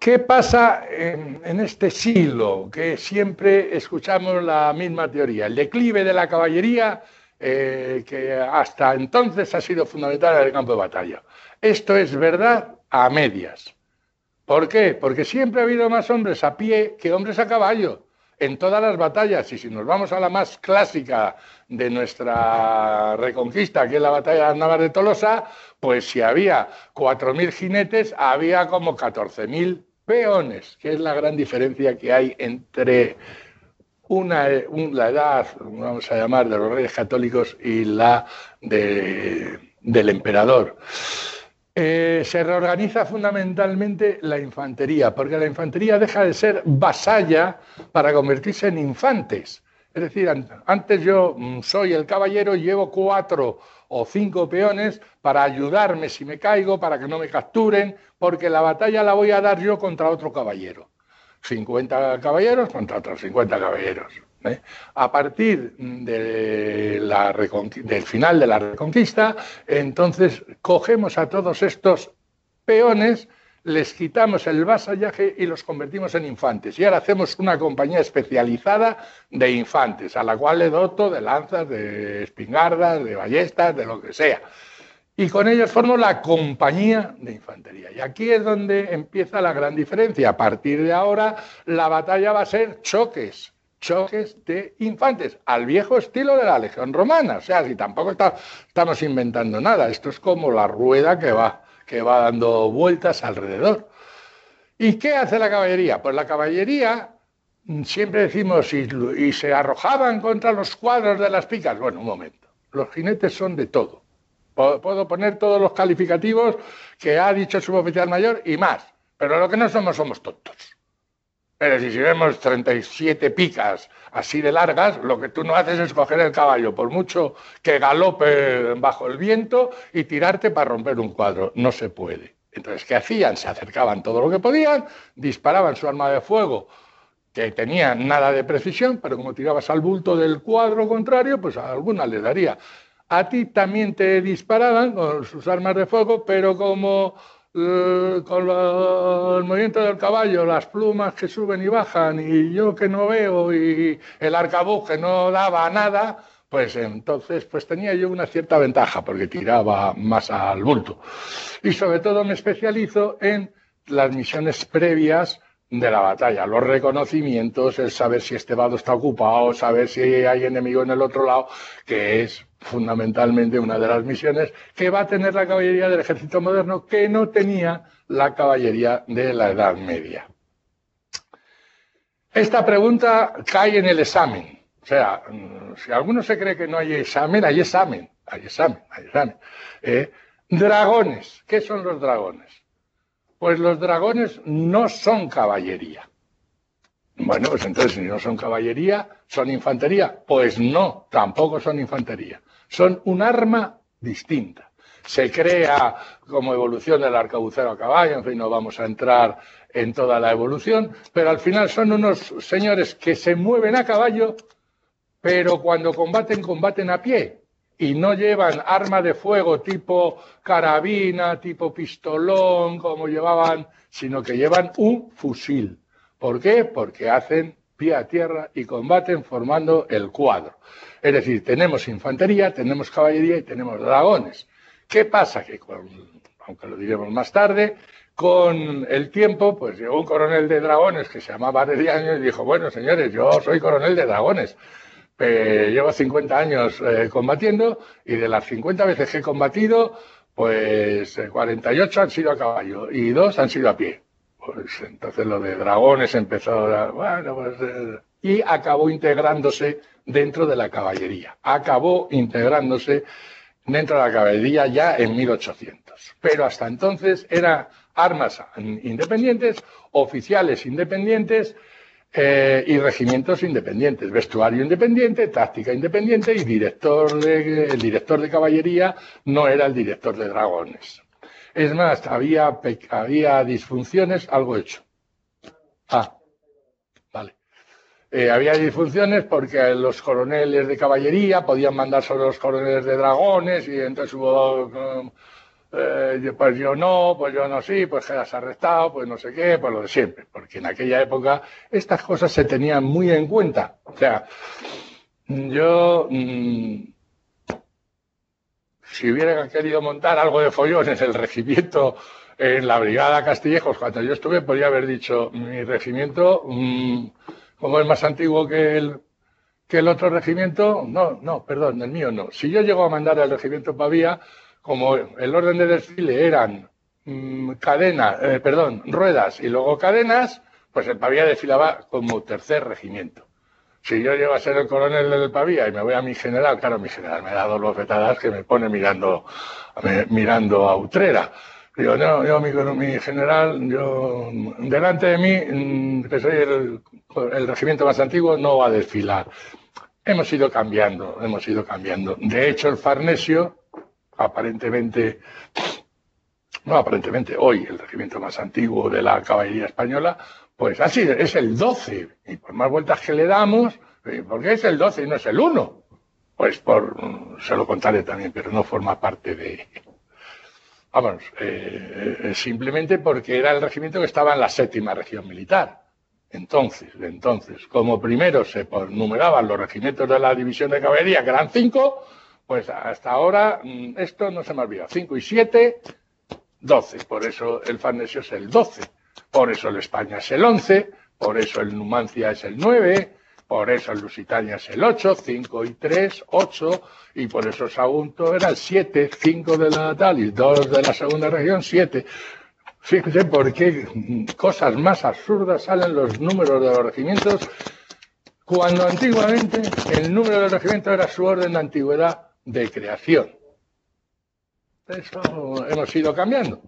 [0.00, 2.70] ¿Qué pasa en, este siglo?
[2.72, 5.44] Que siempre escuchamos la misma teoría.
[5.44, 7.02] El declive de la caballería,
[7.38, 11.22] eh, que hasta entonces ha sido fundamental en el campo de batalla.
[11.60, 13.74] Esto es verdad a medias.
[14.46, 14.94] ¿Por qué?
[14.94, 18.06] Porque siempre ha habido más hombres a pie que hombres a caballo
[18.38, 19.52] en todas las batallas.
[19.52, 21.36] Y si nos vamos a la más clásica
[21.68, 25.44] de nuestra reconquista, que es la batalla de las Navas de Tolosa,
[25.78, 32.12] pues si había 4.000 jinetes, había como 14.000 peones, que es la gran diferencia que
[32.12, 33.16] hay entre
[34.08, 38.26] la edad, vamos a llamar, de los reyes católicos y la
[38.60, 40.76] del emperador.
[41.76, 47.60] Eh, se reorganiza fundamentalmente la infantería, porque la infantería deja de ser vasalla
[47.92, 49.62] para convertirse en infantes.
[49.94, 50.28] Es decir,
[50.66, 56.24] antes yo mm, soy el caballero y llevo cuatro o cinco peones para ayudarme si
[56.24, 59.78] me caigo, para que no me capturen, porque la batalla la voy a dar yo
[59.78, 60.90] contra otro caballero.
[61.42, 64.12] 50 caballeros contra otros 50 caballeros.
[64.44, 64.60] ¿eh?
[64.94, 67.00] A partir del
[68.02, 72.10] final de la reconquista, entonces cogemos a todos estos
[72.66, 73.26] peones
[73.64, 76.78] les quitamos el vasallaje y los convertimos en infantes.
[76.78, 81.68] Y ahora hacemos una compañía especializada de infantes, a la cual le doto de lanzas,
[81.68, 84.40] de espingardas, de ballestas, de lo que sea.
[85.16, 87.90] Y con ellos formo la compañía de infantería.
[87.92, 90.30] Y aquí es donde empieza la gran diferencia.
[90.30, 95.98] A partir de ahora, la batalla va a ser choques, choques de infantes, al viejo
[95.98, 97.36] estilo de la Legión Romana.
[97.38, 102.70] O sea, si tampoco estamos inventando nada, esto es como la rueda que va dando
[102.70, 103.90] vueltas alrededor.
[104.82, 106.00] ¿Y qué hace la caballería?
[106.00, 107.10] Pues la caballería,
[107.84, 111.78] siempre decimos, y, se arrojaban contra los cuadros de las picas.
[111.78, 113.99] Bueno, un momento, los jinetes son de todo.
[114.80, 116.56] Puedo poner todos los calificativos
[116.98, 120.56] que ha dicho el suboficial mayor y más, pero lo que no somos somos tontos.
[121.60, 126.20] Pero si vemos 37 picas así de largas, lo que tú no haces es coger
[126.20, 131.52] el caballo, por mucho que galope bajo el viento, y tirarte para romper un cuadro.
[131.56, 132.34] No se puede.
[132.52, 133.36] Entonces, ¿qué hacían?
[133.36, 136.68] Se acercaban todo lo que podían, disparaban su arma de fuego,
[137.32, 141.70] que tenía nada de precisión, pero como tirabas al bulto del cuadro contrario, pues a
[141.70, 142.56] alguna le daría.
[143.10, 147.14] A ti también te disparaban con sus armas de fuego, pero como
[147.52, 152.88] eh, con el movimiento del caballo, las plumas que suben y bajan, y yo que
[152.88, 158.26] no veo, y el arcabuz que no daba nada, pues entonces pues tenía yo una
[158.26, 161.00] cierta ventaja porque tiraba más al bulto.
[161.64, 163.52] Y sobre todo me especializo en
[163.86, 169.52] las misiones previas de la batalla, los reconocimientos, el saber si este vado está ocupado,
[169.52, 171.48] saber si hay enemigo en el otro lado,
[171.84, 176.40] que es fundamentalmente una de las misiones que va a tener la caballería del ejército
[176.40, 180.28] moderno que no tenía la caballería de la Edad Media.
[182.32, 186.78] Esta pregunta cae en el examen O sea, mm, si alguno se cree que no
[186.78, 189.36] hay examen, hay examen, hay examen, hay examen.
[189.82, 190.10] ¿eh?
[190.48, 192.50] dragones, ¿qué son los dragones?
[193.38, 196.08] Pues los dragones no son caballería.
[197.16, 200.22] Bueno, pues entonces si no son caballería, ¿son infantería?
[200.26, 202.40] Pues no, tampoco son infantería.
[202.70, 204.70] Son un arma distinta.
[205.04, 209.38] Se crea como evolución del arcabucero a caballo, en fin, no vamos a entrar
[209.74, 214.36] en toda la evolución, pero al final son unos señores que se mueven a caballo,
[215.20, 217.40] pero cuando combaten, combaten a pie
[217.76, 224.70] y no llevan arma de fuego tipo carabina, tipo pistolón, como llevaban, sino que llevan
[224.76, 225.80] un fusil.
[226.18, 226.66] ¿Por qué?
[226.66, 230.58] Porque hacen pie a tierra y combaten formando el cuadro.
[231.00, 234.46] Es decir, tenemos infantería, tenemos caballería y tenemos dragones.
[234.86, 235.42] ¿Qué pasa?
[235.42, 235.58] Que,
[236.46, 237.76] aunque lo diremos más tarde,
[238.14, 242.44] con el tiempo, pues llegó un coronel de dragones que se llamaba Arellano y dijo,
[242.44, 244.58] bueno, señores, yo soy coronel de dragones.
[245.18, 249.98] llevo 50 años eh, combatiendo y de las 50 veces que he combatido,
[250.34, 254.02] pues 48 eh, han sido a caballo y dos han sido a pie.
[254.44, 260.68] Pues entonces lo de dragones empezó a, pues, eh, y acabó integrándose dentro de la
[260.68, 261.36] caballería.
[261.42, 263.04] Acabó integrándose
[263.66, 266.14] dentro de la caballería ya en 1800.
[266.20, 271.54] Pero hasta entonces era armas independientes, oficiales independientes
[272.12, 278.94] eh, y regimientos independientes, vestuario independiente, táctica independiente y director de, el director de caballería
[279.26, 281.02] no era el director de dragones.
[281.54, 282.60] Es más, había,
[282.90, 284.82] había disfunciones, algo hecho.
[285.88, 286.16] Ah,
[287.12, 287.36] vale.
[288.10, 293.68] Eh, había disfunciones porque los coroneles de caballería podían mandar solo los coroneles de dragones
[293.68, 295.12] y entonces hubo
[295.72, 299.58] eh, pues yo no, pues yo no sí, pues quedas arrestado, pues no sé qué,
[299.58, 303.76] pues lo de siempre, porque en aquella época estas cosas se tenían muy en cuenta.
[303.84, 304.24] O sea,
[305.28, 306.82] yo, mm,
[308.90, 311.96] si hubiera querido montar algo de follones el regimiento
[312.36, 317.06] en la brigada Castillejos, cuando yo estuve, podría haber dicho, mi regimiento, mm,
[317.58, 319.00] como es más antiguo que el,
[319.68, 322.30] que el otro regimiento, no, no, perdón, el mío no.
[322.32, 324.20] Si yo llego a mandar al regimiento Pavía,
[324.62, 326.68] como el orden de desfile eran
[327.04, 333.29] mm, eh, perdón, ruedas y luego cadenas, pues el Pavía desfilaba como tercer regimiento.
[333.82, 336.60] Si yo llego a ser el coronel del Pavía y me voy a mi general,
[336.60, 339.24] claro, mi general me da dos bofetadas que me pone mirando,
[340.10, 341.32] mirando a Utrera.
[341.76, 346.82] Digo, no, yo mi, general, yo, delante de mí, mm, que soy el,
[347.32, 349.28] el regimiento más antiguo, no va a desfilar.
[350.04, 352.16] Hemos ido cambiando, hemos ido cambiando.
[352.18, 353.56] De hecho, el Farnesio,
[354.16, 355.20] aparentemente,
[356.64, 360.18] no aparentemente, hoy el regimiento más antiguo de la caballería española,
[360.60, 362.08] pues así es el 12.
[362.26, 365.16] Y por más vueltas que le damos, eh, ¿por qué es el 12 y no
[365.16, 365.82] es el 1?
[366.36, 369.66] Pues por, se lo contaré también, pero no forma parte de...
[370.92, 375.80] Vamos, eh, eh, simplemente porque era el regimiento que estaba en la séptima región militar.
[376.28, 381.48] Entonces, entonces, como primero se numeraban los regimientos de la división de caballería, que eran
[381.48, 382.06] cinco,
[382.46, 384.90] pues hasta ahora mm, esto no se me olvidado.
[384.90, 385.80] 5 y 7,
[386.60, 386.98] 12.
[387.06, 388.99] Por eso el Farnesio es el 12.
[389.30, 390.90] Por eso el España es el 11.
[391.18, 393.16] Por eso el Numancia es el 9.
[393.46, 395.14] Por eso el Lusitania es el 8.
[395.14, 396.82] 5 y 3, 8.
[397.16, 399.10] Y por eso Sagunto era el 7.
[399.12, 402.04] 5 de la natal y 2 de la segunda región, 7.
[402.82, 407.48] Fíjense por qué cosas más absurdas salen los números de los regimientos
[408.44, 409.62] cuando antiguamente
[409.92, 413.30] el número del regimiento era su orden de antigüedad de creación.
[414.88, 416.60] Eso hemos ido cambiando.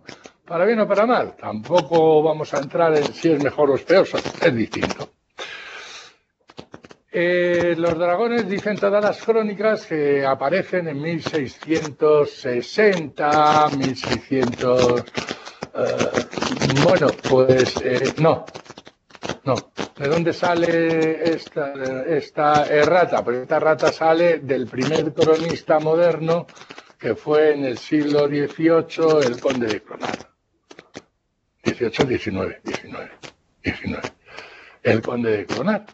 [0.46, 1.37] Para bien o para mal.
[1.37, 5.09] Tampoco vamos a entrar en si es mejor o es peor, es distinto.
[7.14, 15.05] Eh, los dragones dicen todas las crónicas que aparecen en 1660, 1600.
[15.74, 16.11] Eh,
[16.83, 18.46] bueno, pues eh, no,
[19.44, 19.55] no.
[19.96, 21.74] ¿De dónde sale esta,
[22.07, 23.22] esta errata?
[23.22, 26.46] Pues esta errata sale del primer cronista moderno
[26.98, 30.21] que fue en el siglo XVIII el conde de Cronat.
[31.83, 33.11] 18, 19, 19,
[33.64, 34.03] 19.
[34.85, 35.90] El conde de Cronat.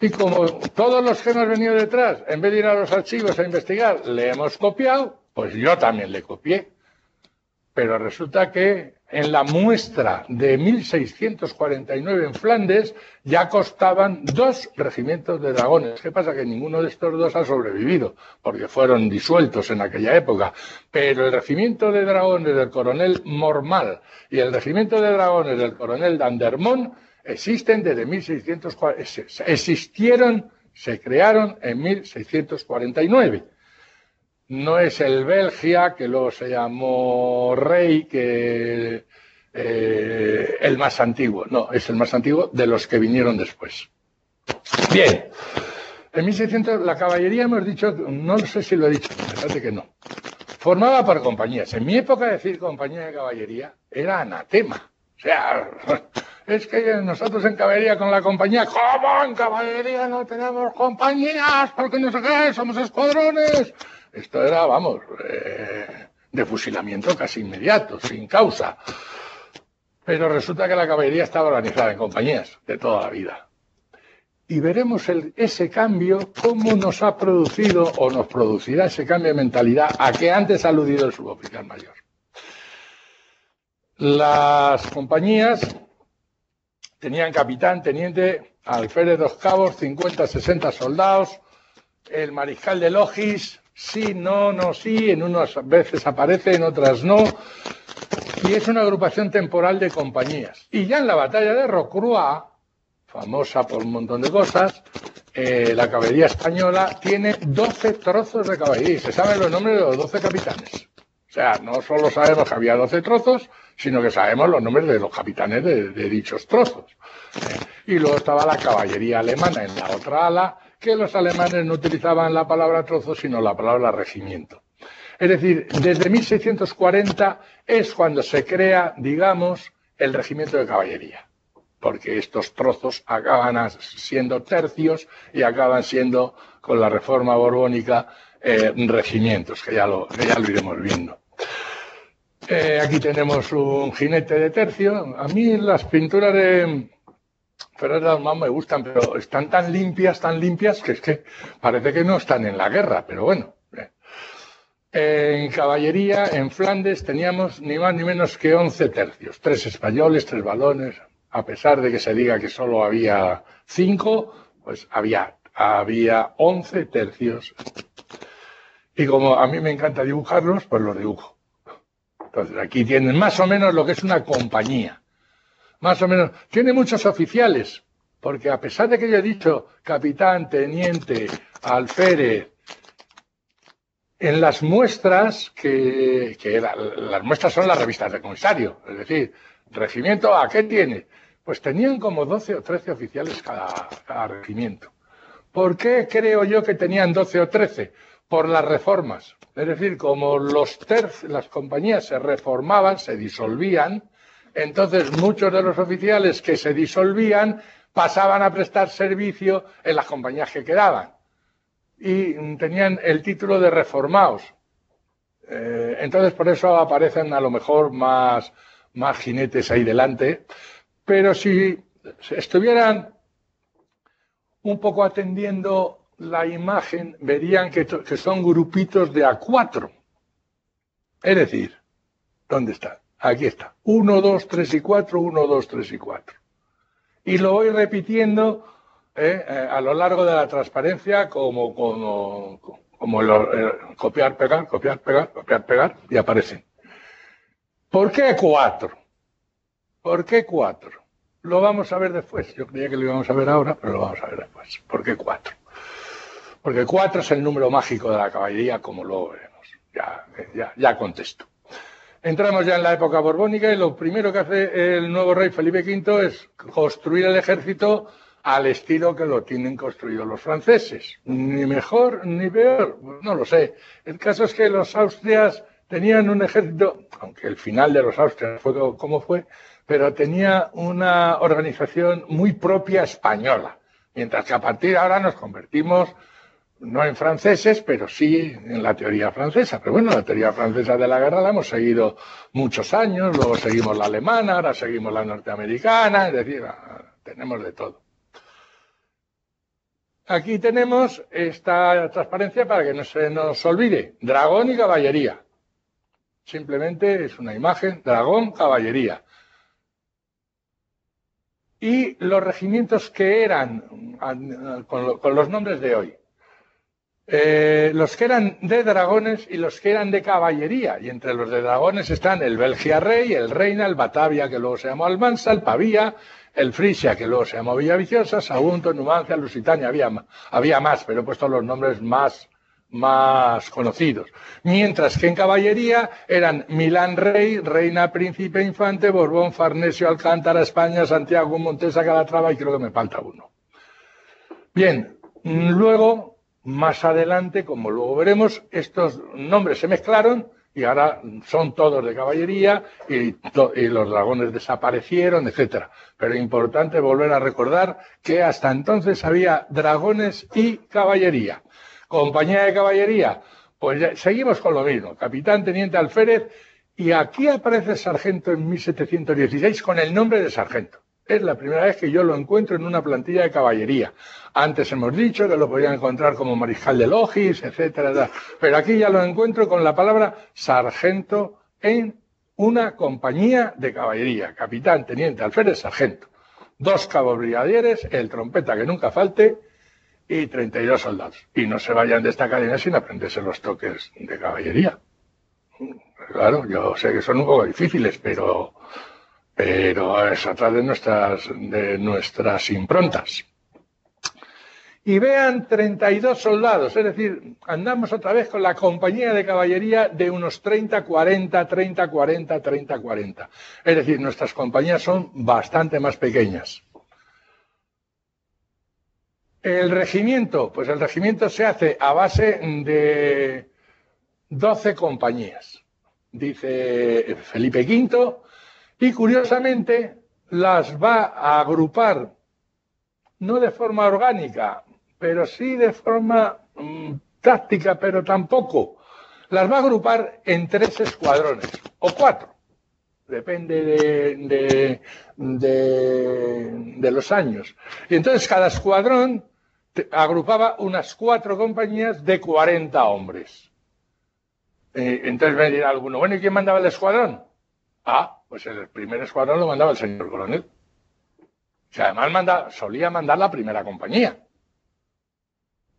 [0.00, 3.38] Y como todos los que hemos venido detrás, en vez de ir a los archivos
[3.38, 6.70] a investigar, le hemos copiado, pues yo también le copié.
[7.74, 15.52] Pero resulta que en la muestra de 1649 en Flandes ya costaban dos regimientos de
[15.52, 16.00] dragones.
[16.00, 16.34] ¿Qué pasa?
[16.34, 20.52] Que ninguno de estos dos ha sobrevivido, porque fueron disueltos en aquella época.
[20.90, 24.00] Pero el regimiento de dragones del coronel Mormal
[24.30, 29.42] y el regimiento de dragones del coronel Dandermont existen desde 1640.
[29.46, 33.44] Existieron se crearon en 1649.
[34.48, 39.04] No es el Belgia, que luego se llamó Rey, que
[39.54, 41.46] eh, el más antiguo.
[41.48, 43.88] No, es el más antiguo de los que vinieron después.
[44.92, 45.28] Bien.
[46.12, 49.86] En 1600 la caballería hemos dicho, no sé si lo he dicho, parece que no.
[50.58, 51.72] Formaba por compañías.
[51.72, 54.90] En mi época decir compañía de caballería era anatema.
[55.16, 55.70] O sea,
[56.46, 61.72] es que nosotros en caballería con la compañía, ¿cómo en caballería no tenemos compañías?
[61.74, 63.72] Porque no sé qué, somos escuadrones.
[64.12, 68.76] Esto era, vamos, eh, de fusilamiento casi inmediato, sin causa.
[70.04, 73.48] Pero resulta que la caballería estaba organizada en compañías de toda la vida.
[74.48, 79.94] Y veremos ese cambio, cómo nos ha producido o nos producirá ese cambio de mentalidad
[79.98, 81.94] a que antes ha aludido el suboficial mayor.
[83.96, 85.74] Las compañías
[86.98, 91.40] tenían capitán, teniente, alférez dos cabos, 50, 60 soldados,
[92.10, 97.24] el mariscal de Logis, sí, no, no, sí, en unas veces aparece, en otras no,
[98.48, 100.66] y es una agrupación temporal de compañías.
[100.70, 102.42] Y ya en la batalla de Rocroi,
[103.06, 104.82] famosa por un montón de cosas,
[105.34, 109.82] eh, la caballería española tiene 12 trozos de caballería y se saben los nombres de
[109.82, 110.88] los 12 capitanes.
[111.32, 114.98] O sea, no solo sabemos que había 12 trozos, sino que sabemos los nombres de
[114.98, 116.84] los capitanes de, dichos trozos.
[117.86, 122.34] Y luego estaba la caballería alemana en la otra ala, que los alemanes no utilizaban
[122.34, 124.62] la palabra trozo, sino la palabra regimiento.
[125.18, 131.28] Es decir, desde 1640 es cuando se crea, digamos, el regimiento de caballería,
[131.78, 138.08] porque estos trozos acaban siendo tercios y acaban siendo, con la reforma borbónica,
[138.40, 141.18] eh, regimientos, que ya, lo, ya lo iremos viendo.
[142.48, 145.14] Eh, aquí tenemos un jinete de tercio.
[145.16, 146.88] A mí las pinturas de
[147.88, 151.24] Dalmán me gustan, pero están tan limpias, tan limpias, que es que
[151.60, 153.54] parece que no están en la guerra, pero bueno.
[154.94, 159.40] En caballería, en Flandes, teníamos ni más ni menos que 11 tercios.
[159.40, 161.00] Tres españoles, tres balones.
[161.30, 167.54] A pesar de que se diga que solo había cinco, pues había, había 11 tercios.
[168.94, 171.38] Y como a mí me encanta dibujarlos, pues los dibujo.
[172.22, 175.01] Entonces, aquí tienen más o menos lo que es una compañía.
[175.82, 176.30] Más o menos.
[176.48, 177.82] Tiene muchos oficiales,
[178.20, 181.26] porque a pesar de que yo he dicho capitán, teniente,
[181.62, 182.52] alférez,
[184.16, 186.36] en las muestras, que,
[186.96, 189.32] las muestras son las revistas de comisario, es decir,
[189.72, 191.08] regimiento ¿a qué tiene?
[191.42, 194.92] Pues tenían como 12 o 13 oficiales cada, regimiento.
[195.50, 197.92] ¿Por qué creo yo que tenían 12 o 13?
[198.28, 199.34] Por las reformas.
[199.56, 200.78] Es decir, como los
[201.24, 204.04] las compañías se reformaban, se disolvían,
[204.54, 210.50] entonces muchos de los oficiales que se disolvían pasaban a prestar servicio en las compañías
[210.50, 211.12] que quedaban
[211.98, 214.42] y tenían el título de reformados.
[215.48, 218.52] Eh, entonces por eso aparecen a lo mejor más,
[218.94, 220.46] más jinetes ahí delante.
[221.04, 221.78] Pero si
[222.30, 223.14] estuvieran
[224.62, 229.90] un poco atendiendo la imagen, verían que, que son grupitos de A4.
[231.22, 231.76] Es decir,
[232.48, 233.01] ¿dónde está?
[233.24, 233.74] Aquí está.
[233.84, 236.36] 1, 2, 3 y 4, 1, 2, 3 y 4.
[237.24, 238.66] Y lo voy repitiendo
[239.14, 239.44] ¿eh?
[239.46, 242.60] Eh, a lo largo de la transparencia como, como,
[242.98, 246.64] como eh, copiar, pegar, copiar, pegar, copiar, pegar y aparecen.
[247.88, 248.90] ¿Por qué cuatro?
[250.00, 251.02] ¿Por qué cuatro?
[251.42, 252.54] Lo vamos a ver después.
[252.54, 254.82] Yo creía que lo íbamos a ver ahora, pero lo vamos a ver después.
[254.88, 255.54] ¿Por qué cuatro?
[256.62, 259.66] Porque cuatro es el número mágico de la caballería, como luego veremos.
[259.94, 261.46] Ya, ya, ya contesto.
[262.24, 265.82] Entramos ya en la época borbónica y lo primero que hace el nuevo rey Felipe
[265.82, 268.06] V es construir el ejército
[268.44, 271.18] al estilo que lo tienen construido los franceses.
[271.24, 273.74] Ni mejor ni peor, no lo sé.
[274.04, 278.60] El caso es que los austrias tenían un ejército, aunque el final de los austrias
[278.60, 279.44] fue como fue,
[279.84, 283.78] pero tenía una organización muy propia española.
[284.14, 286.14] Mientras que a partir de ahora nos convertimos
[286.82, 289.78] no en franceses, pero sí en la teoría francesa.
[289.78, 292.16] Pero bueno, la teoría francesa de la guerra la hemos seguido
[292.52, 296.64] muchos años, luego seguimos la alemana, ahora seguimos la norteamericana, es decir,
[297.22, 298.02] tenemos de todo.
[300.26, 304.16] Aquí tenemos esta transparencia para que no se nos olvide.
[304.20, 305.42] Dragón y caballería.
[306.44, 309.22] Simplemente es una imagen, dragón, caballería.
[311.78, 314.16] Y los regimientos que eran
[314.86, 316.14] con, los nombres de hoy.
[317.26, 320.98] Eh, los que eran de dragones y los que eran de caballería.
[321.00, 324.76] Y entre los de dragones están el Belgia Rey, el Reina, el Batavia, que luego
[324.76, 326.16] se llamó Almansa, el Pavía,
[326.54, 330.10] el Frisia, que luego se llamó Villaviciosa, Sagunto, Numancia, Lusitania, había,
[330.50, 332.48] había más, pero he puesto los nombres más,
[332.90, 334.28] más conocidos.
[334.64, 341.58] Mientras que en caballería eran Milán Rey, Reina Príncipe Infante, Borbón, Farnesio, Alcántara, España, Santiago,
[341.58, 343.50] Montesa, Calatrava y creo que me falta uno.
[344.74, 346.31] Bien, luego
[346.64, 352.84] más adelante, como luego veremos, estos nombres se mezclaron y ahora son todos de caballería
[353.08, 353.34] y,
[353.88, 355.90] los dragones desaparecieron, etcétera.
[356.16, 361.62] Pero importante volver a recordar que hasta entonces había dragones y caballería.
[362.08, 363.42] Compañía de caballería,
[363.78, 365.16] pues seguimos con lo mismo.
[365.16, 366.48] Capitán, teniente, alférez,
[366.96, 370.98] y aquí aparece sargento en 1716 con el nombre de sargento.
[371.26, 374.12] Es la primera vez que yo lo encuentro en una plantilla de caballería.
[374.54, 378.28] Antes hemos dicho que lo podían encontrar como mariscal de logis, etcétera,
[378.60, 382.20] pero aquí ya lo encuentro con la palabra sargento en
[382.56, 384.54] una compañía de caballería.
[384.54, 386.28] Capitán, teniente, alférez, sargento.
[386.78, 389.58] Dos cabos brigadieres, el trompeta que nunca falte
[390.28, 391.48] y 32 soldados.
[391.54, 394.98] Y no se vayan de esta cadena sin aprenderse los toques de caballería.
[396.32, 398.74] Claro, yo sé que son un poco difíciles, pero
[399.54, 403.44] pero es atrás de nuestras, de nuestras improntas.
[405.04, 410.30] Y vean 32 soldados, es decir, andamos otra vez con la compañía de caballería de
[410.30, 413.50] unos 30, 40, 30, 40, 30, 40.
[413.84, 416.84] Es decir, nuestras compañías son bastante más pequeñas.
[419.60, 423.70] El regimiento, pues el regimiento se hace a base de
[424.50, 425.82] 12 compañías.
[426.30, 428.36] Dice Felipe V
[429.02, 430.14] y curiosamente
[430.50, 432.34] las va a agrupar,
[433.40, 434.84] no de forma orgánica,
[435.18, 438.98] pero sí de forma mm, táctica, pero tampoco.
[439.48, 442.54] Las va a agrupar en tres escuadrones, o cuatro,
[443.26, 445.00] depende de,
[445.36, 447.74] de, los años.
[448.08, 449.44] Y entonces cada escuadrón
[450.12, 453.68] agrupaba unas cuatro compañías de 40 hombres.
[454.94, 457.42] Eh, entonces me dirá alguno, bueno, ¿y quién mandaba el escuadrón?
[458.04, 460.66] Ah, pues el primer escuadrón lo mandaba el señor coronel.
[461.98, 464.44] O además solía mandar la primera compañía.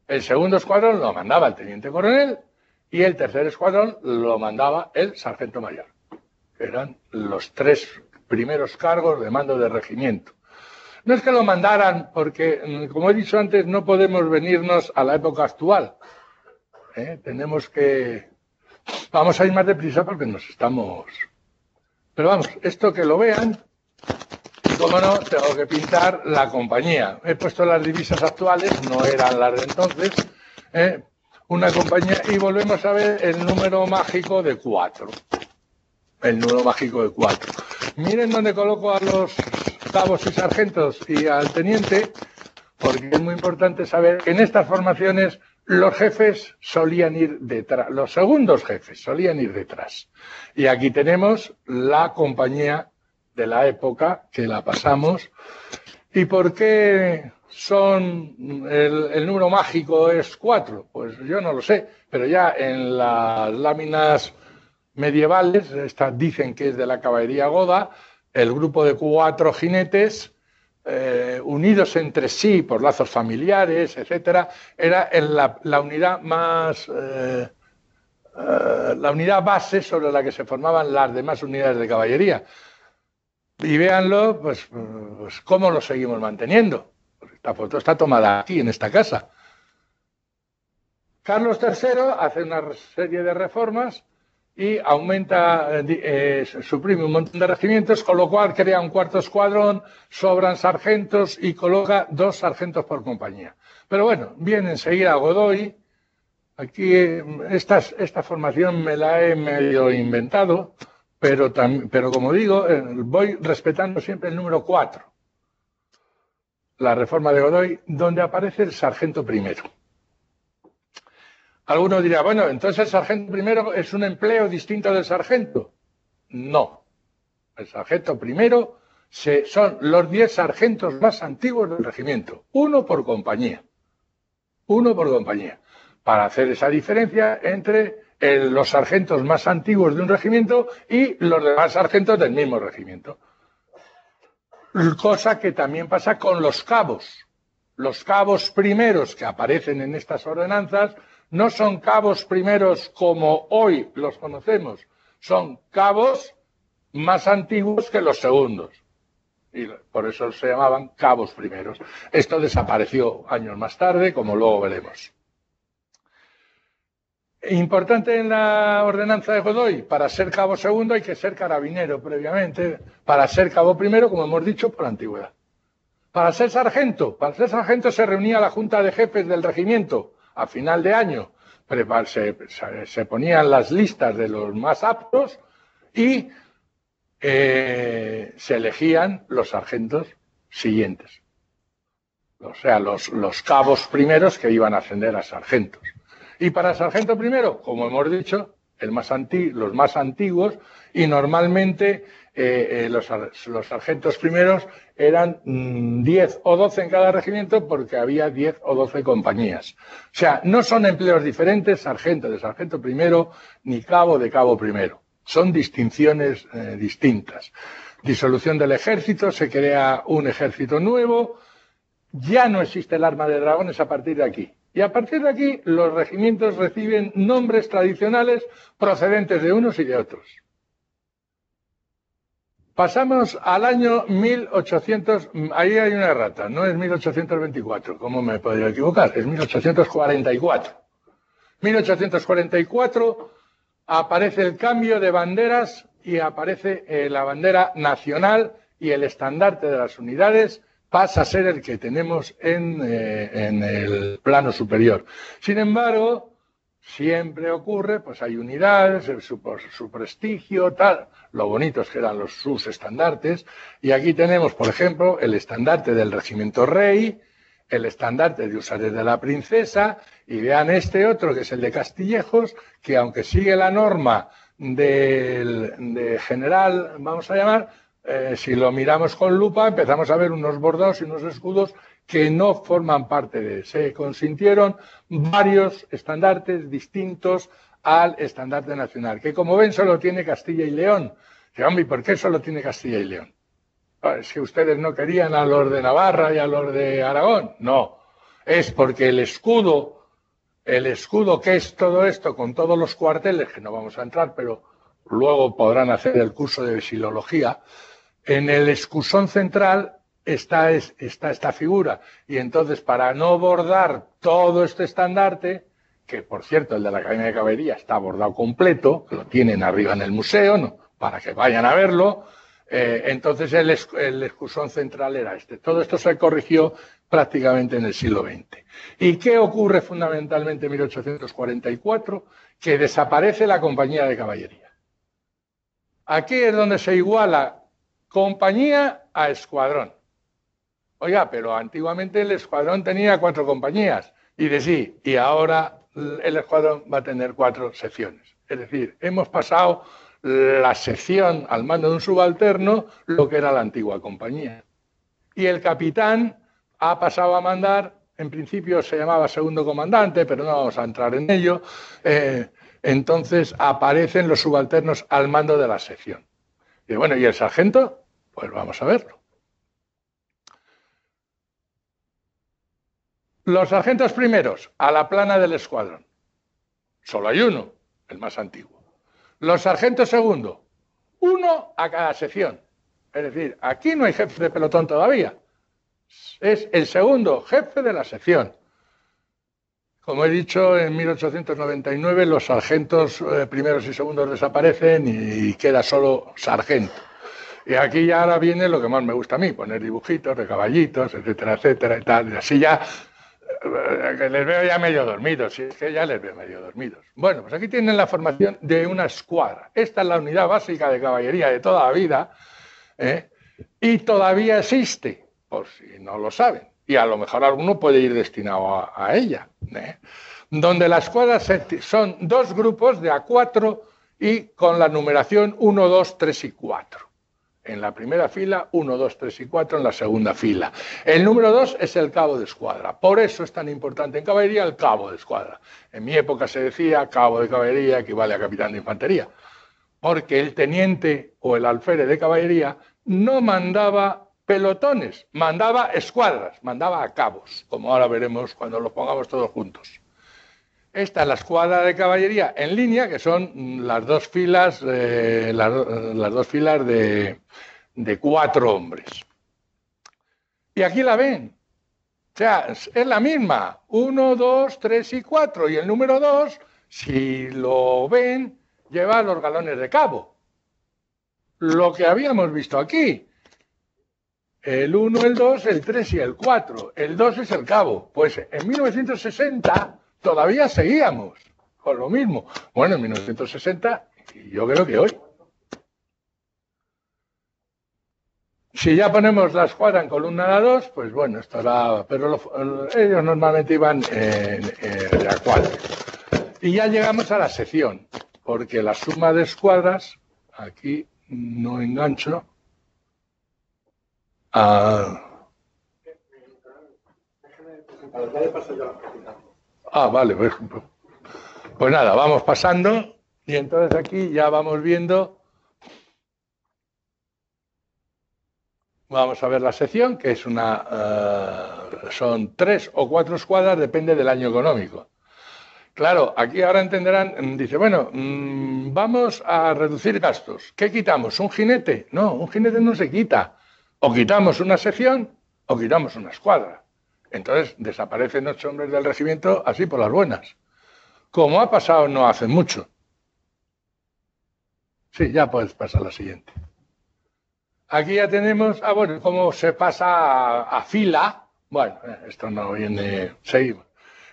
[0.08, 2.38] El segundo escuadrón lo mandaba el teniente coronel
[2.92, 5.88] y el tercer escuadrón lo mandaba el sargento mayor.
[6.60, 7.90] eran los tres
[8.28, 10.34] primeros cargos de mando de regimiento.
[11.06, 15.04] No es que lo mandaran porque, mm, como he dicho antes, no podemos venirnos a
[15.04, 15.96] la época actual.
[16.96, 17.20] ¿eh?
[17.24, 18.30] Tenemos que...
[19.12, 21.08] Vamos a ir más deprisa porque nos estamos
[22.16, 23.64] pero vamos, esto que lo vean,
[24.64, 27.20] y como no, tengo que pintar la compañía.
[27.24, 30.12] He puesto las divisas actuales, no eran las de entonces.
[30.74, 31.04] ¿eh?
[31.48, 35.08] Una compañía, y volvemos a ver el número mágico de cuatro.
[36.22, 37.52] El número mágico de cuatro.
[37.96, 39.34] Miren dónde coloco a los
[39.92, 42.12] cabos y sargentos y al teniente,
[42.78, 48.12] porque es muy importante saber que en estas formaciones los jefes solían ir detrás, los
[48.12, 50.10] segundos jefes solían ir detrás.
[50.56, 52.90] Y aquí tenemos la compañía
[53.36, 55.32] de la época que la pasamos.
[56.14, 58.36] ¿Y por qué son
[58.70, 60.88] el, número mágico es cuatro?
[60.92, 64.34] Pues yo no lo sé, pero ya en las láminas
[64.96, 67.90] medievales, estas dicen que es de la caballería goda,
[68.34, 70.33] el grupo de cuatro jinetes
[70.86, 75.10] eh, unidos entre sí por lazos familiares, etcétera, era
[75.64, 77.50] la, unidad más eh,
[78.38, 82.44] eh, la unidad base sobre la que se formaban las demás unidades de caballería.
[83.60, 84.68] Y véanlo, pues,
[85.18, 86.92] pues cómo lo seguimos manteniendo.
[87.34, 89.30] Esta foto está tomada aquí, en esta casa.
[91.22, 94.04] Carlos III hace una serie de reformas
[94.56, 99.18] y aumenta, eh, eh, suprime un montón de regimientos, con lo cual crea un cuarto
[99.18, 103.56] escuadrón, sobran sargentos y coloca dos sargentos por compañía.
[103.88, 105.76] Pero bueno, viene enseguida Godoy.
[106.56, 106.94] Aquí
[107.50, 110.76] esta, esta formación me la he medio inventado,
[111.18, 111.52] pero,
[111.90, 115.04] pero como digo, eh, voy respetando siempre el número cuatro.
[116.78, 119.64] La reforma de Godoy, donde aparece el sargento primero.
[121.66, 125.74] Alguno dirá, bueno, entonces el sargento primero es un empleo distinto del sargento.
[126.30, 126.84] No.
[127.56, 133.64] El sargento primero son los diez sargentos más antiguos del regimiento, uno por compañía.
[134.66, 135.60] Uno por compañía.
[136.04, 141.74] Para hacer esa diferencia entre los sargentos más antiguos de un regimiento y los demás
[141.74, 143.20] sargentos del mismo regimiento.
[145.00, 147.26] Cosa que también pasa con los cabos.
[147.76, 150.96] Los cabos primeros que aparecen en estas ordenanzas
[151.34, 154.88] no son cabos primeros como hoy los conocemos,
[155.20, 156.36] son cabos
[156.92, 158.70] más antiguos que los segundos.
[159.52, 161.80] Y por eso se llamaban cabos primeros.
[162.12, 165.12] Esto desapareció años más tarde, como luego veremos.
[167.50, 172.78] Importante en la ordenanza de Godoy, para ser cabo segundo hay que ser carabinero previamente,
[173.06, 175.34] para ser cabo primero, como hemos dicho, por antigüedad.
[176.12, 180.48] Para ser sargento, para ser sargento se reunía la junta de jefes del regimiento a
[180.48, 181.32] final de año,
[182.06, 182.36] se,
[182.86, 185.40] se ponían las listas de los más aptos
[185.94, 186.30] y
[187.22, 190.08] eh, se elegían los sargentos
[190.50, 191.22] siguientes.
[192.40, 195.82] O sea, los, los cabos primeros que iban a ascender a sargentos.
[196.40, 200.60] Y para sargento primero, como hemos dicho, el más los más antiguos,
[200.94, 202.06] y normalmente
[202.36, 203.06] eh, eh, los,
[203.68, 209.04] sargentos primeros eran 10 mm, o 12 en cada regimiento porque había 10 o 12
[209.04, 209.76] compañías.
[210.06, 213.32] O sea, no son empleos diferentes, sargento de sargento primero,
[213.64, 215.02] ni cabo de cabo primero.
[215.24, 217.54] Son distinciones eh, distintas.
[218.02, 221.38] Disolución del ejército, se crea un ejército nuevo,
[222.12, 224.52] ya no existe el arma de dragones a partir de aquí.
[224.74, 228.44] Y a partir de aquí, los regimientos reciben nombres tradicionales
[228.80, 230.26] procedentes de unos y de otros.
[232.76, 239.12] Pasamos al año 1800, ahí hay una errata, no es 1824, ¿cómo me podría equivocar?
[239.16, 240.74] Es 1844.
[241.62, 243.32] 1844
[243.86, 249.78] aparece el cambio de banderas y aparece eh, la bandera nacional y el estandarte de
[249.78, 255.06] las unidades pasa a ser el que tenemos en, eh, en el plano superior.
[255.40, 256.34] Sin embargo,
[256.82, 259.40] siempre ocurre, pues hay unidades, su,
[259.72, 261.08] su, prestigio, tal.
[261.34, 263.46] Lo bonitos que eran los, sus estandartes.
[263.82, 267.20] Y aquí tenemos, por ejemplo, el estandarte del regimiento rey,
[267.68, 271.72] el estandarte de Usares de la Princesa, y vean este otro, que es el de
[271.72, 277.70] Castillejos, que aunque sigue la norma del de general, vamos a llamar,
[278.04, 281.74] eh, si lo miramos con lupa, empezamos a ver unos bordados y unos escudos
[282.06, 283.64] que no forman parte de.
[283.64, 284.76] Se consintieron
[285.10, 287.50] varios estandartes distintos
[287.84, 291.14] al estandarte nacional, que como ven solo tiene Castilla y León.
[291.56, 293.34] ¿y por qué solo tiene Castilla y León?
[294.02, 297.56] Ah, ¿Es que ustedes no querían a los de Navarra y a los de Aragón?
[297.60, 298.00] No.
[298.46, 300.08] Es porque el escudo,
[300.66, 304.34] el escudo que es todo esto con todos los cuarteles, que no vamos a entrar,
[304.36, 304.64] pero
[305.06, 307.62] luego podrán hacer el curso de silología,
[308.26, 312.02] en el excusón central está esta figura.
[312.28, 315.66] Y entonces, para no bordar todo este estandarte,
[316.06, 319.94] que por cierto el de la Academia de Caballería está bordado completo, lo tienen arriba
[319.94, 322.26] en el museo, para que vayan a verlo,
[322.70, 325.58] eh, entonces el, el excusón central era este.
[325.58, 326.74] Todo esto se corrigió
[327.10, 328.64] prácticamente en el siglo XX.
[329.00, 332.26] ¿Y qué ocurre fundamentalmente en 1844?
[332.60, 334.72] Que desaparece la compañía de caballería.
[336.06, 337.64] Aquí es donde se iguala
[338.08, 339.94] compañía a escuadrón.
[340.98, 344.14] Oiga, pero antiguamente el escuadrón tenía cuatro compañías.
[344.36, 348.36] Y de sí, y ahora el escuadrón va a tener cuatro secciones.
[348.48, 349.84] Es decir, hemos pasado
[350.22, 354.64] la sección al mando de un subalterno, lo que era la antigua compañía.
[355.36, 356.38] Y el capitán
[356.80, 361.16] ha pasado a mandar, en principio se llamaba segundo comandante, pero no vamos a entrar
[361.16, 361.62] en ello.
[362.04, 362.50] Eh,
[362.82, 366.26] entonces aparecen los subalternos al mando de la sección.
[366.88, 368.04] Y bueno, ¿y el sargento?
[368.34, 369.23] Pues vamos a verlo.
[373.46, 376.06] Los sargentos primeros, a la plana del escuadrón.
[377.02, 377.74] Solo hay uno,
[378.08, 378.82] el más antiguo.
[379.40, 380.64] Los sargentos segundo,
[381.20, 382.62] uno a cada sección.
[383.14, 385.36] Es decir, aquí no hay jefe de pelotón todavía.
[386.40, 388.56] Es el segundo jefe de la sección.
[390.00, 396.34] Como he dicho, en 1899 los sargentos eh, primeros y segundos desaparecen y queda solo
[396.36, 396.94] sargento.
[397.66, 400.46] Y aquí ya ahora viene lo que más me gusta a mí, poner dibujitos de
[400.46, 402.34] caballitos, etcétera, etcétera, y tal.
[402.34, 402.82] Y así ya,
[403.64, 407.04] les veo ya medio dormidos, si es que ya les veo medio dormidos.
[407.16, 409.72] Bueno, pues aquí tienen la formación de una escuadra.
[409.74, 412.32] Esta es la unidad básica de caballería de toda la vida,
[412.98, 413.30] ¿eh?
[413.80, 416.68] y todavía existe, por si no lo saben.
[416.86, 419.48] Y a lo mejor alguno puede ir destinado a, ella.
[419.74, 419.98] ¿eh?
[420.50, 421.50] Donde las escuadras
[421.82, 423.82] son dos grupos de A4
[424.20, 427.13] y con la numeración 1, 2, 3 y 4
[427.64, 430.72] en la primera fila, 1, 2, 3 y 4 en la segunda fila.
[431.06, 433.00] El número 2 es el cabo de escuadra.
[433.00, 435.60] Por eso es tan importante en caballería el cabo de escuadra.
[435.92, 439.30] En mi época se decía cabo de caballería equivale a capitán de infantería,
[440.00, 447.14] porque el teniente o el alférez de caballería no mandaba pelotones, mandaba escuadras, mandaba a
[447.14, 450.03] cabos, como ahora veremos cuando los pongamos todos juntos.
[450.94, 455.72] Esta es la escuadra de caballería en línea, que son las dos filas, eh, las,
[456.16, 457.42] las, dos filas de,
[457.96, 459.26] de cuatro hombres.
[460.76, 461.56] Y aquí la ven.
[462.36, 463.82] O sea, es la misma.
[463.88, 465.68] Uno, dos, tres y cuatro.
[465.68, 468.60] Y el número dos, si lo ven,
[468.92, 470.36] lleva los galones de cabo.
[471.58, 473.28] Lo que habíamos visto aquí.
[474.62, 476.94] El 1, el 2, el 3 y el 4.
[476.96, 478.12] El 2 es el cabo.
[478.14, 481.38] Pues en 1960 todavía seguíamos
[481.78, 482.48] con lo mismo.
[482.74, 484.08] Bueno, en 1960,
[484.52, 485.18] yo creo que hoy.
[488.74, 492.06] Si ya ponemos la escuadra en columna a 2, pues bueno, estará.
[492.08, 492.40] Pero
[492.96, 495.72] ellos normalmente iban en, en, a 4.
[496.62, 498.08] Y ya llegamos a la sección,
[498.44, 500.18] porque la suma de escuadras,
[500.54, 502.46] aquí no engancho.
[504.54, 505.34] Ah,
[509.94, 510.54] ah vale, pues,
[511.78, 513.16] pues nada, vamos pasando
[513.46, 515.44] y entonces aquí ya vamos viendo
[519.14, 524.16] Vamos a ver la sección, que es una, uh, son tres o cuatro escuadras, depende
[524.16, 525.08] del año económico.
[525.94, 530.74] Claro, aquí ahora entenderán, mm, dice, bueno, mmm, vamos a reducir gastos.
[530.76, 531.40] ¿Qué quitamos?
[531.40, 532.08] ¿Un jinete?
[532.12, 533.58] No, un jinete no se quita.
[534.00, 535.30] O quitamos una sección
[535.68, 536.83] o quitamos una escuadra.
[537.34, 540.56] Entonces desaparecen ocho hombres del regimiento así por las buenas.
[541.32, 542.88] Como ha pasado no hace mucho.
[545.12, 546.54] Sí, ya puedes pasar a la siguiente.
[547.90, 551.48] Aquí ya tenemos, ah, bueno, cómo se pasa a, fila.
[551.70, 553.88] Bueno, eh, esto no viene, seguimos.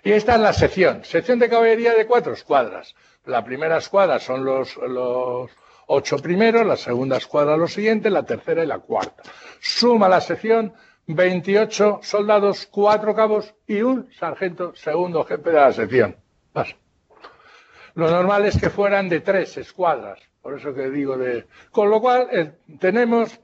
[0.05, 2.95] Y esta es la sección, sección de caballería de cuatro escuadras.
[3.25, 5.51] La primera escuadra son los, los
[5.87, 9.23] ocho primeros, la segunda escuadra los siguientes, la tercera y la cuarta.
[9.59, 10.75] Suma la sección
[11.07, 16.17] 28 soldados, cuatro cabos y un sargento segundo jefe de la sección.
[16.53, 16.77] Pasa.
[17.95, 21.47] Lo normal es que fueran de tres escuadras, por eso que digo de...
[21.71, 23.41] Con lo cual eh, tenemos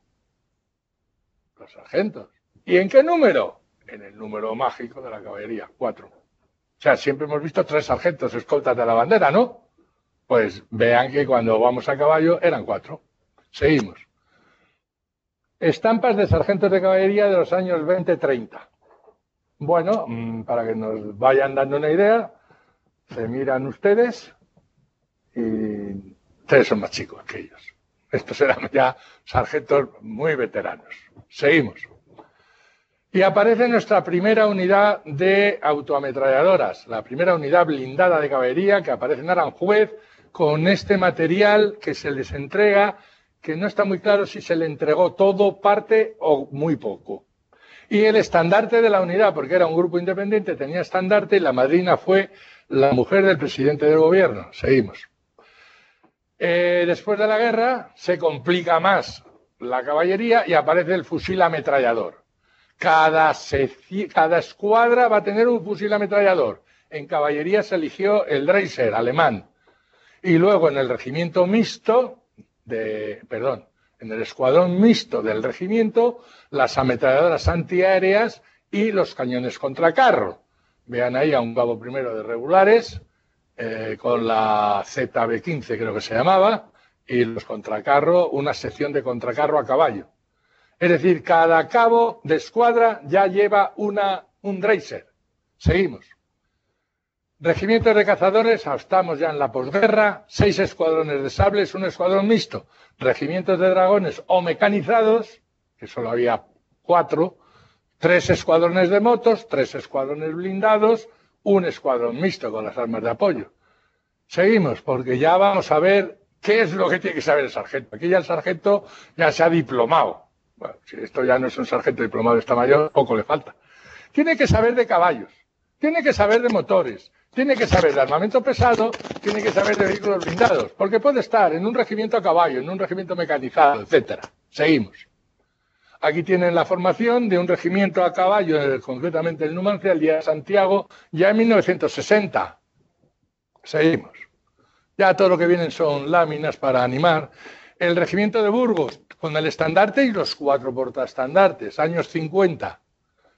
[1.57, 2.29] Los sargentos.
[2.65, 3.61] ¿Y en qué número?
[3.87, 6.07] En el número mágico de la caballería, cuatro.
[6.07, 9.69] O sea, siempre hemos visto tres sargentos escoltas de la bandera, ¿no?
[10.27, 13.01] Pues vean que cuando vamos a caballo eran cuatro.
[13.51, 13.99] Seguimos.
[15.59, 18.67] Estampas de sargentos de caballería de los años 20-30.
[19.59, 22.33] Bueno, mm, para que nos vayan dando una idea,
[23.07, 24.33] se miran ustedes
[25.35, 27.59] y Ustedes son más chicos que ellos.
[28.11, 30.93] Estos eran ya sargentos muy veteranos.
[31.27, 31.81] Seguimos.
[33.15, 39.21] Y aparece nuestra primera unidad de autoametralladoras, la primera unidad blindada de caballería que aparece
[39.21, 39.95] en Aranjuez
[40.33, 42.97] con este material que se les entrega,
[43.39, 47.23] que no está muy claro si se le entregó todo, parte o muy poco.
[47.87, 51.53] Y el estandarte de la unidad, porque era un grupo independiente, tenía estandarte y la
[51.53, 52.31] madrina fue
[52.67, 54.49] la mujer del presidente del gobierno.
[54.51, 55.07] Seguimos.
[56.37, 59.23] Eh, después de la guerra se complica más
[59.59, 62.24] la caballería y aparece el fusil ametrallador.
[62.77, 63.33] Cada,
[64.13, 66.63] cada escuadra va a tener un fusil ametrallador.
[66.89, 69.49] En caballería se eligió el Dreiser alemán.
[70.21, 72.23] Y luego en el regimiento mixto,
[72.65, 73.65] de, perdón,
[73.99, 80.41] en el escuadrón mixto del regimiento, las ametralladoras antiaéreas y los cañones contra carro.
[80.85, 83.01] Vean ahí a un cabo primero de regulares,
[83.57, 86.71] eh, con la ZB15 creo que se llamaba,
[87.07, 90.07] y los contracarro, una sección de contracarro a caballo.
[90.79, 95.07] Es decir, cada cabo de escuadra ya lleva una, un Dreiser.
[95.57, 96.05] Seguimos.
[97.39, 102.65] Regimientos de cazadores, estamos ya en la posguerra, seis escuadrones de sables, un escuadrón mixto.
[102.97, 105.41] Regimientos de dragones o mecanizados,
[105.77, 106.43] que solo había
[106.81, 107.37] cuatro,
[107.97, 111.09] tres escuadrones de motos, tres escuadrones blindados,
[111.43, 113.51] un escuadrón mixto con las armas de apoyo.
[114.27, 117.95] Seguimos, porque ya vamos a ver qué es lo que tiene que saber el sargento.
[117.95, 120.24] Aquí ya el sargento ya se ha diplomado.
[120.55, 123.55] Bueno, si esto ya no es un sargento diplomado, está mayor, poco le falta.
[124.11, 125.31] Tiene que saber de caballos,
[125.77, 128.91] tiene que saber de motores, tiene que saber de armamento pesado,
[129.21, 132.69] tiene que saber de vehículos blindados, porque puede estar en un regimiento a caballo, en
[132.69, 134.21] un regimiento mecanizado, etcétera.
[134.49, 135.07] Seguimos.
[135.99, 140.15] Aquí tienen la formación de un regimiento a caballo, eh, concretamente el Numancia, el día
[140.15, 142.59] de Santiago, ya en 1960.
[143.63, 144.11] Seguimos.
[144.97, 147.31] Ya todo lo que vienen son láminas para animar.
[147.77, 152.79] El regimiento de Burgos, con el estandarte y los cuatro portaestandartes, años 50.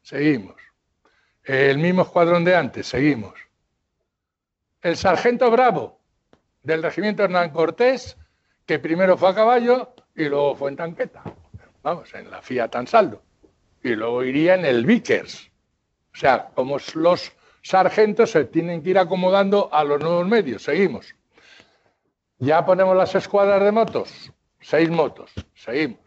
[0.03, 0.55] Seguimos.
[1.43, 3.33] El mismo escuadrón de antes, seguimos.
[4.81, 5.99] El sargento Bravo,
[6.61, 8.15] del regimiento Hernán Cortés,
[8.65, 11.23] que primero fue a caballo y luego fue en tanqueta.
[11.81, 13.23] Vamos, en la Fiat Ansaldo.
[13.81, 15.49] Y luego iría en el Vickers.
[16.13, 17.31] O sea, como los
[17.63, 20.63] sargentos se tienen que ir acomodando a los nuevos medios.
[20.63, 21.15] Seguimos.
[22.39, 24.31] Ya ponemos las escuadras de motos.
[24.59, 25.31] Seis motos.
[25.55, 25.99] Seguimos.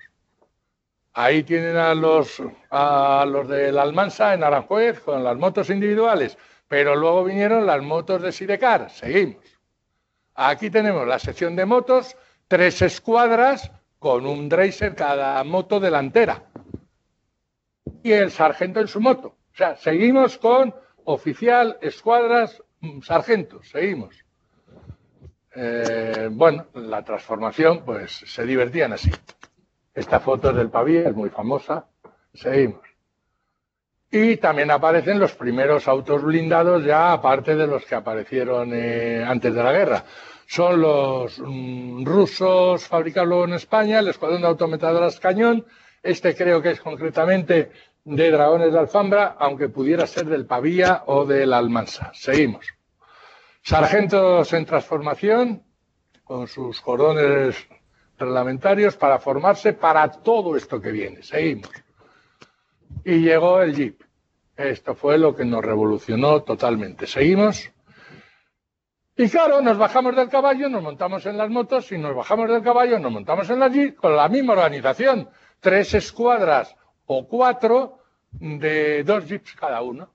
[1.13, 6.39] Ahí tienen a los, a los de la Almansa en Aranjuez con las motos individuales,
[6.69, 8.91] pero luego vinieron las motos de Sidecar.
[8.91, 9.45] Seguimos.
[10.35, 12.17] Aquí tenemos la sección de motos,
[12.47, 16.45] tres escuadras con un Dracer cada moto delantera
[18.03, 19.37] y el sargento en su moto.
[19.53, 20.75] O sea, seguimos con
[21.05, 22.63] oficial, escuadras,
[23.03, 24.25] sargentos, seguimos.
[25.55, 29.11] Eh, bueno, la transformación, pues se divertían así.
[29.95, 31.87] Esta foto es del Pavía, es muy famosa.
[32.33, 32.81] Seguimos.
[34.13, 39.55] Y también aparecen los primeros autos blindados ya aparte de los que aparecieron eh, antes
[39.55, 40.05] de la guerra.
[40.47, 45.65] Son los mm, rusos fabricados en España, el escuadrón de autometradoras Cañón.
[46.03, 47.71] Este creo que es concretamente
[48.05, 52.11] de Dragones de Alfambra, aunque pudiera ser del Pavía o del Almansa.
[52.15, 52.80] Seguimos.
[53.63, 55.63] Sargentos en transformación,
[56.25, 57.57] con sus cordones
[58.19, 61.23] reglamentarios para formarse para todo esto que viene.
[61.23, 61.71] Seguimos.
[63.05, 64.03] Y llegó el Jeep.
[64.57, 67.07] Esto fue lo que nos revolucionó totalmente.
[67.07, 67.71] Seguimos.
[69.17, 72.63] Y claro, nos bajamos del caballo, nos montamos en las motos y nos bajamos del
[72.63, 75.29] caballo, nos montamos en la Jeep con la misma organización.
[75.61, 77.99] Tres escuadras o cuatro
[78.31, 80.11] de dos Jeeps cada uno.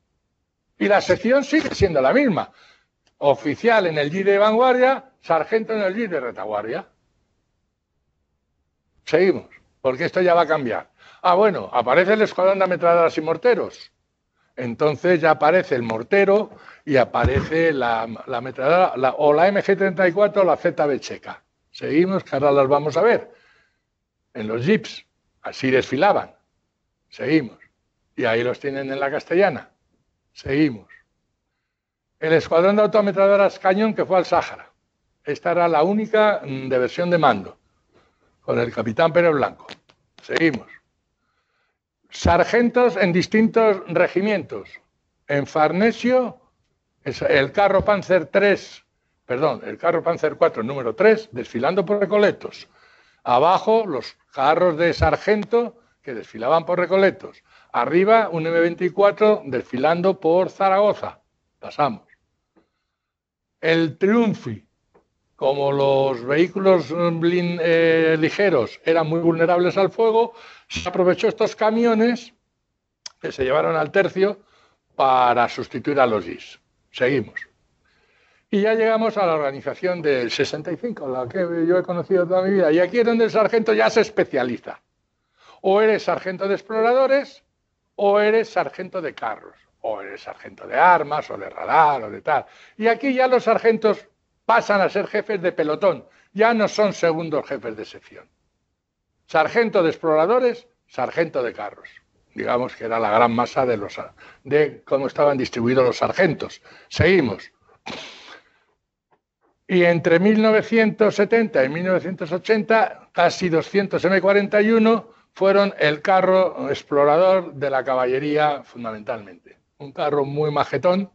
[0.77, 2.51] Y la sección sigue siendo la misma.
[3.27, 6.87] Oficial en el Jeep de vanguardia, sargento en el Jeep de retaguardia.
[9.03, 9.47] Seguimos,
[9.81, 10.91] porque esto ya va a cambiar.
[11.23, 13.91] Ah, bueno, aparece el escuadrón de ametralladoras y morteros.
[14.55, 16.51] Entonces ya aparece el mortero
[16.85, 21.43] y aparece la, la o la MG-34 o la ZB checa.
[21.71, 23.33] Seguimos, que ahora las vamos a ver.
[24.35, 25.03] En los jeeps,
[25.41, 26.35] así desfilaban.
[27.09, 27.57] Seguimos.
[28.15, 29.71] Y ahí los tienen en la castellana.
[30.31, 30.94] Seguimos.
[32.19, 34.71] El escuadrón de autoametralladoras Cañón que fue al Sáhara.
[35.23, 37.57] Esta era la única mm, de versión de mando
[38.41, 39.67] con el capitán Pérez Blanco.
[40.21, 40.67] Seguimos.
[42.09, 44.69] Sargentos en distintos regimientos.
[45.27, 46.39] En Farnesio,
[47.03, 48.85] el carro Panzer 3,
[49.25, 52.67] perdón, el carro Panzer 4, número 3, desfilando por Recoletos.
[53.23, 57.43] Abajo, los carros de sargento que desfilaban por Recoletos.
[57.73, 61.19] Arriba, un M24 desfilando por Zaragoza.
[61.65, 62.03] Pasamos.
[63.59, 64.67] El Triunfi,
[65.35, 70.35] como los vehículos eh, ligeros eran muy vulnerables al fuego,
[70.67, 72.35] se aprovechó estos camiones
[73.19, 74.41] que se llevaron al tercio
[74.95, 76.59] para sustituir a los GIS.
[76.91, 77.33] Seguimos.
[78.51, 82.51] Y ya llegamos a la organización del 65, la que yo he conocido toda mi
[82.51, 82.71] vida.
[82.71, 84.83] Y aquí es donde el sargento ya se especializa.
[85.61, 87.43] O eres sargento de exploradores
[87.95, 89.64] o eres sargento de carros.
[89.87, 92.45] O eres sargento de armas o de radar o de tal.
[92.75, 94.07] Y aquí ya los sargentos
[94.43, 98.27] pasan a ser jefes de pelotón, ya no son segundos jefes de sección.
[99.27, 101.89] Sargento de exploradores, sargento de carros.
[102.33, 103.95] Digamos que era la gran masa de, los,
[104.43, 106.63] de cómo estaban distribuidos los sargentos.
[106.89, 107.51] Seguimos.
[109.67, 118.63] Y entre 1970 y 1980, casi 200 M41 fueron el carro explorador de la caballería
[118.63, 119.64] fundamentalmente.
[119.77, 121.11] Un carro muy majetón,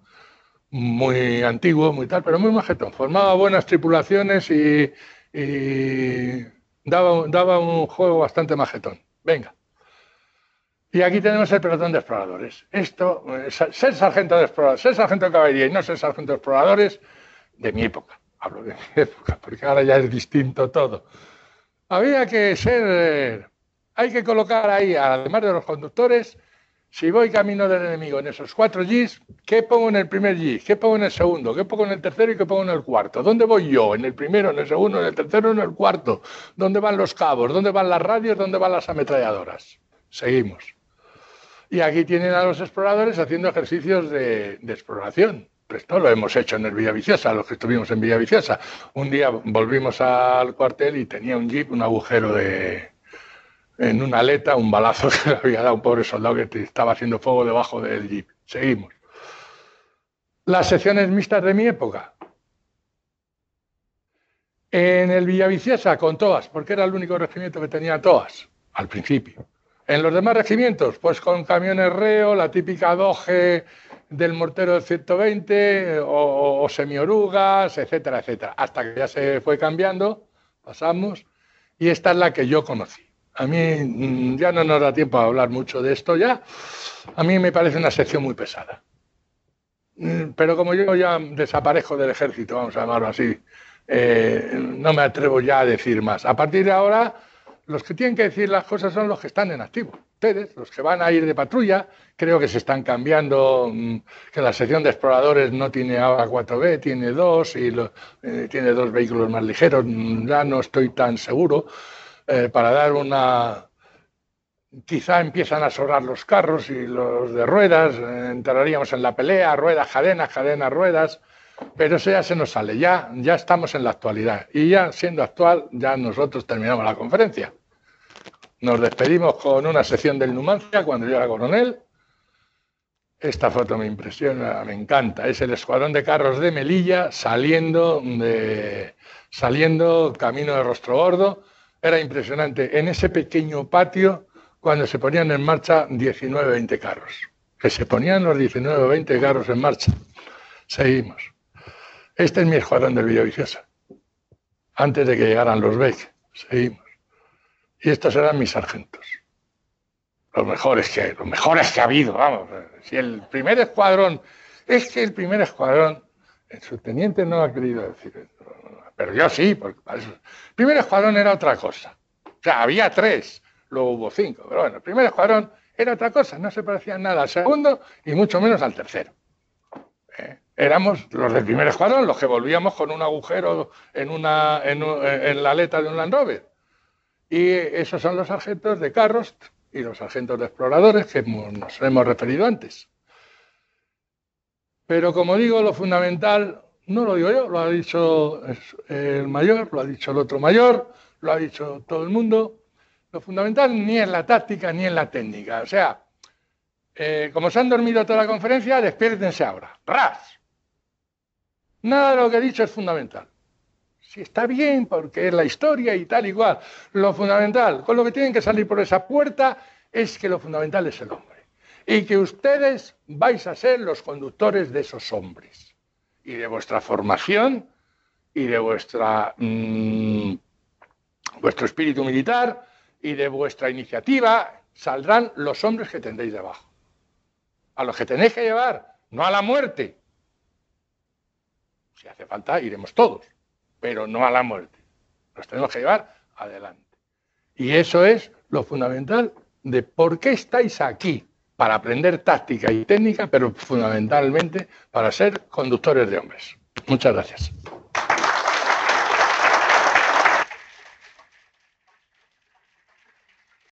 [0.71, 2.93] muy antiguo, muy tal, pero muy majetón.
[2.93, 4.93] Formaba buenas tripulaciones y,
[6.85, 9.01] daba, un juego bastante majetón.
[9.25, 9.55] Venga.
[10.93, 12.67] Y aquí tenemos el pelotón de exploradores.
[12.71, 16.37] Esto, eh, ser sargento de exploradores, ser sargento de caballería y no ser sargento de
[16.37, 17.01] exploradores,
[17.57, 18.21] de mi época.
[18.41, 21.05] Hablo de mi época, porque ahora ya es distinto todo.
[21.89, 23.51] Había que ser,
[23.95, 26.37] hay que colocar ahí, además de los conductores,
[26.91, 30.63] si voy camino del enemigo en esos cuatro Gs, ¿qué pongo en el primer G?
[30.63, 31.55] ¿Qué pongo en el segundo?
[31.55, 33.23] ¿Qué pongo en el tercero y qué pongo en el cuarto?
[33.23, 33.95] ¿Dónde voy yo?
[33.95, 36.23] ¿En el primero, en el segundo, en el tercero, en el cuarto?
[36.57, 37.53] ¿Dónde van los cabos?
[37.53, 38.37] ¿Dónde van las radios?
[38.37, 39.79] ¿Dónde van las ametralladoras?
[40.11, 40.75] Seguimos.
[41.71, 45.49] Y aquí tienen a los exploradores haciendo ejercicios de, exploración.
[45.69, 48.59] esto lo hemos hecho en el Villaviciosa, los que estuvimos en Villaviciosa.
[48.95, 52.91] Un día volvimos al cuartel y tenía un jeep un agujero de,
[53.81, 57.19] en una aleta, un balazo que le había dado un pobre soldado que estaba haciendo
[57.19, 58.29] fuego debajo del jeep.
[58.45, 58.93] Seguimos.
[60.45, 62.13] Las secciones mixtas de mi época.
[64.71, 69.47] En el Villaviciosa con todas, porque era el único regimiento que tenía todas al principio.
[69.87, 73.65] En los demás regimientos, pues con camiones reo, la típica doge
[74.11, 78.55] del mortero del 120 o, o semiorugas, etcétera, etcétera.
[78.57, 80.29] Hasta que ya se fue cambiando,
[80.63, 81.25] pasamos,
[81.79, 83.10] y esta es la que yo conocí.
[83.35, 86.43] A mí mm, ya no nos da tiempo a hablar mucho de esto ya.
[87.17, 88.83] A mí me parece una sección muy pesada.
[89.97, 93.39] Mm, pero como yo ya desaparezco del ejército, vamos a llamarlo así,
[93.87, 96.25] eh, no me atrevo ya a decir más.
[96.25, 97.15] A partir de ahora,
[97.67, 99.93] los que tienen que decir las cosas son los que están en activo.
[100.15, 103.97] Ustedes, los que van a ir de patrulla, creo que se están cambiando, mm,
[104.33, 107.69] que la sección de exploradores no tiene ahora 4B, tiene dos y
[108.23, 109.85] eh, tiene dos vehículos más ligeros.
[109.87, 111.67] Ya no estoy tan seguro.
[112.31, 113.67] Eh, para dar una...
[114.85, 119.89] Quizá empiezan a sobrar los carros y los de ruedas, entraríamos en la pelea, ruedas,
[119.89, 121.21] cadenas, cadenas, ruedas,
[121.77, 124.47] pero eso ya se nos sale, ya, ya estamos en la actualidad.
[124.55, 127.53] Y ya siendo actual, ya nosotros terminamos la conferencia.
[128.61, 131.81] Nos despedimos con una sección del Numancia cuando yo era coronel.
[133.19, 135.27] Esta foto me impresiona, me encanta.
[135.27, 138.95] Es el escuadrón de carros de Melilla saliendo, de,
[139.31, 141.43] saliendo camino de Rostro Gordo
[141.83, 142.79] era impresionante.
[142.79, 144.27] En ese pequeño patio,
[144.61, 147.13] cuando se ponían en marcha 19 20 carros.
[147.59, 149.93] Que se ponían los 19 20 carros en marcha.
[150.67, 151.23] Seguimos.
[152.15, 153.67] Este es mi escuadrón del Villaviciosa.
[154.75, 156.13] Antes de que llegaran los Beck.
[156.33, 156.85] Seguimos.
[157.83, 159.07] Y estos eran mis sargentos.
[160.35, 162.49] Los mejores que, los mejores que ha habido, vamos.
[162.83, 164.21] Si el primer escuadrón,
[164.67, 166.05] es que el primer escuadrón,
[166.49, 168.29] el subteniente no ha querido decir
[169.01, 170.11] pero yo sí, porque para eso.
[170.11, 171.97] El primer escuadrón era otra cosa.
[172.23, 174.45] O sea, había tres, luego hubo cinco.
[174.47, 178.13] Pero bueno, el primer escuadrón era otra cosa, no se parecía nada al segundo y
[178.15, 179.15] mucho menos al tercero.
[180.19, 180.41] ¿Eh?
[180.55, 185.53] Éramos los del primer escuadrón, los que volvíamos con un agujero en, una, en, la
[185.53, 186.51] aleta de un Land Rover.
[187.31, 189.35] Y esos son los sargentos de carros
[189.73, 192.91] y los sargentos de exploradores que nos hemos referido antes.
[194.87, 198.43] Pero como digo, lo fundamental no lo digo yo, lo ha dicho
[198.89, 202.65] el mayor, lo ha dicho el otro mayor, lo ha dicho todo el mundo.
[203.13, 205.63] Lo fundamental ni en la táctica ni en la técnica.
[205.63, 206.03] O sea,
[206.93, 209.79] eh, como se han dormido toda la conferencia, despiértense ahora.
[209.87, 210.41] ¡Ras!
[211.83, 213.29] Nada de lo que he dicho es fundamental.
[214.01, 216.59] Si está bien, porque es la historia y tal igual.
[216.95, 219.59] Lo fundamental, con lo que tienen que salir por esa puerta,
[219.93, 221.47] es que lo fundamental es el hombre.
[221.87, 225.70] Y que ustedes vais a ser los conductores de esos hombres
[226.25, 227.69] y de vuestra formación
[228.35, 230.35] y de vuestra, mm,
[231.41, 232.67] vuestro espíritu militar
[233.01, 236.71] y de vuestra iniciativa saldrán los hombres que tendréis debajo.
[237.75, 239.99] A los que tenéis que llevar, no a la muerte.
[241.95, 243.27] Si hace falta, iremos todos,
[243.79, 244.79] pero no a la muerte.
[245.35, 246.99] Los tenemos que llevar adelante.
[247.55, 251.30] Y eso es lo fundamental de por qué estáis aquí
[251.61, 256.57] para aprender táctica y técnica, pero fundamentalmente para ser conductores de hombres.
[256.87, 257.53] Muchas gracias.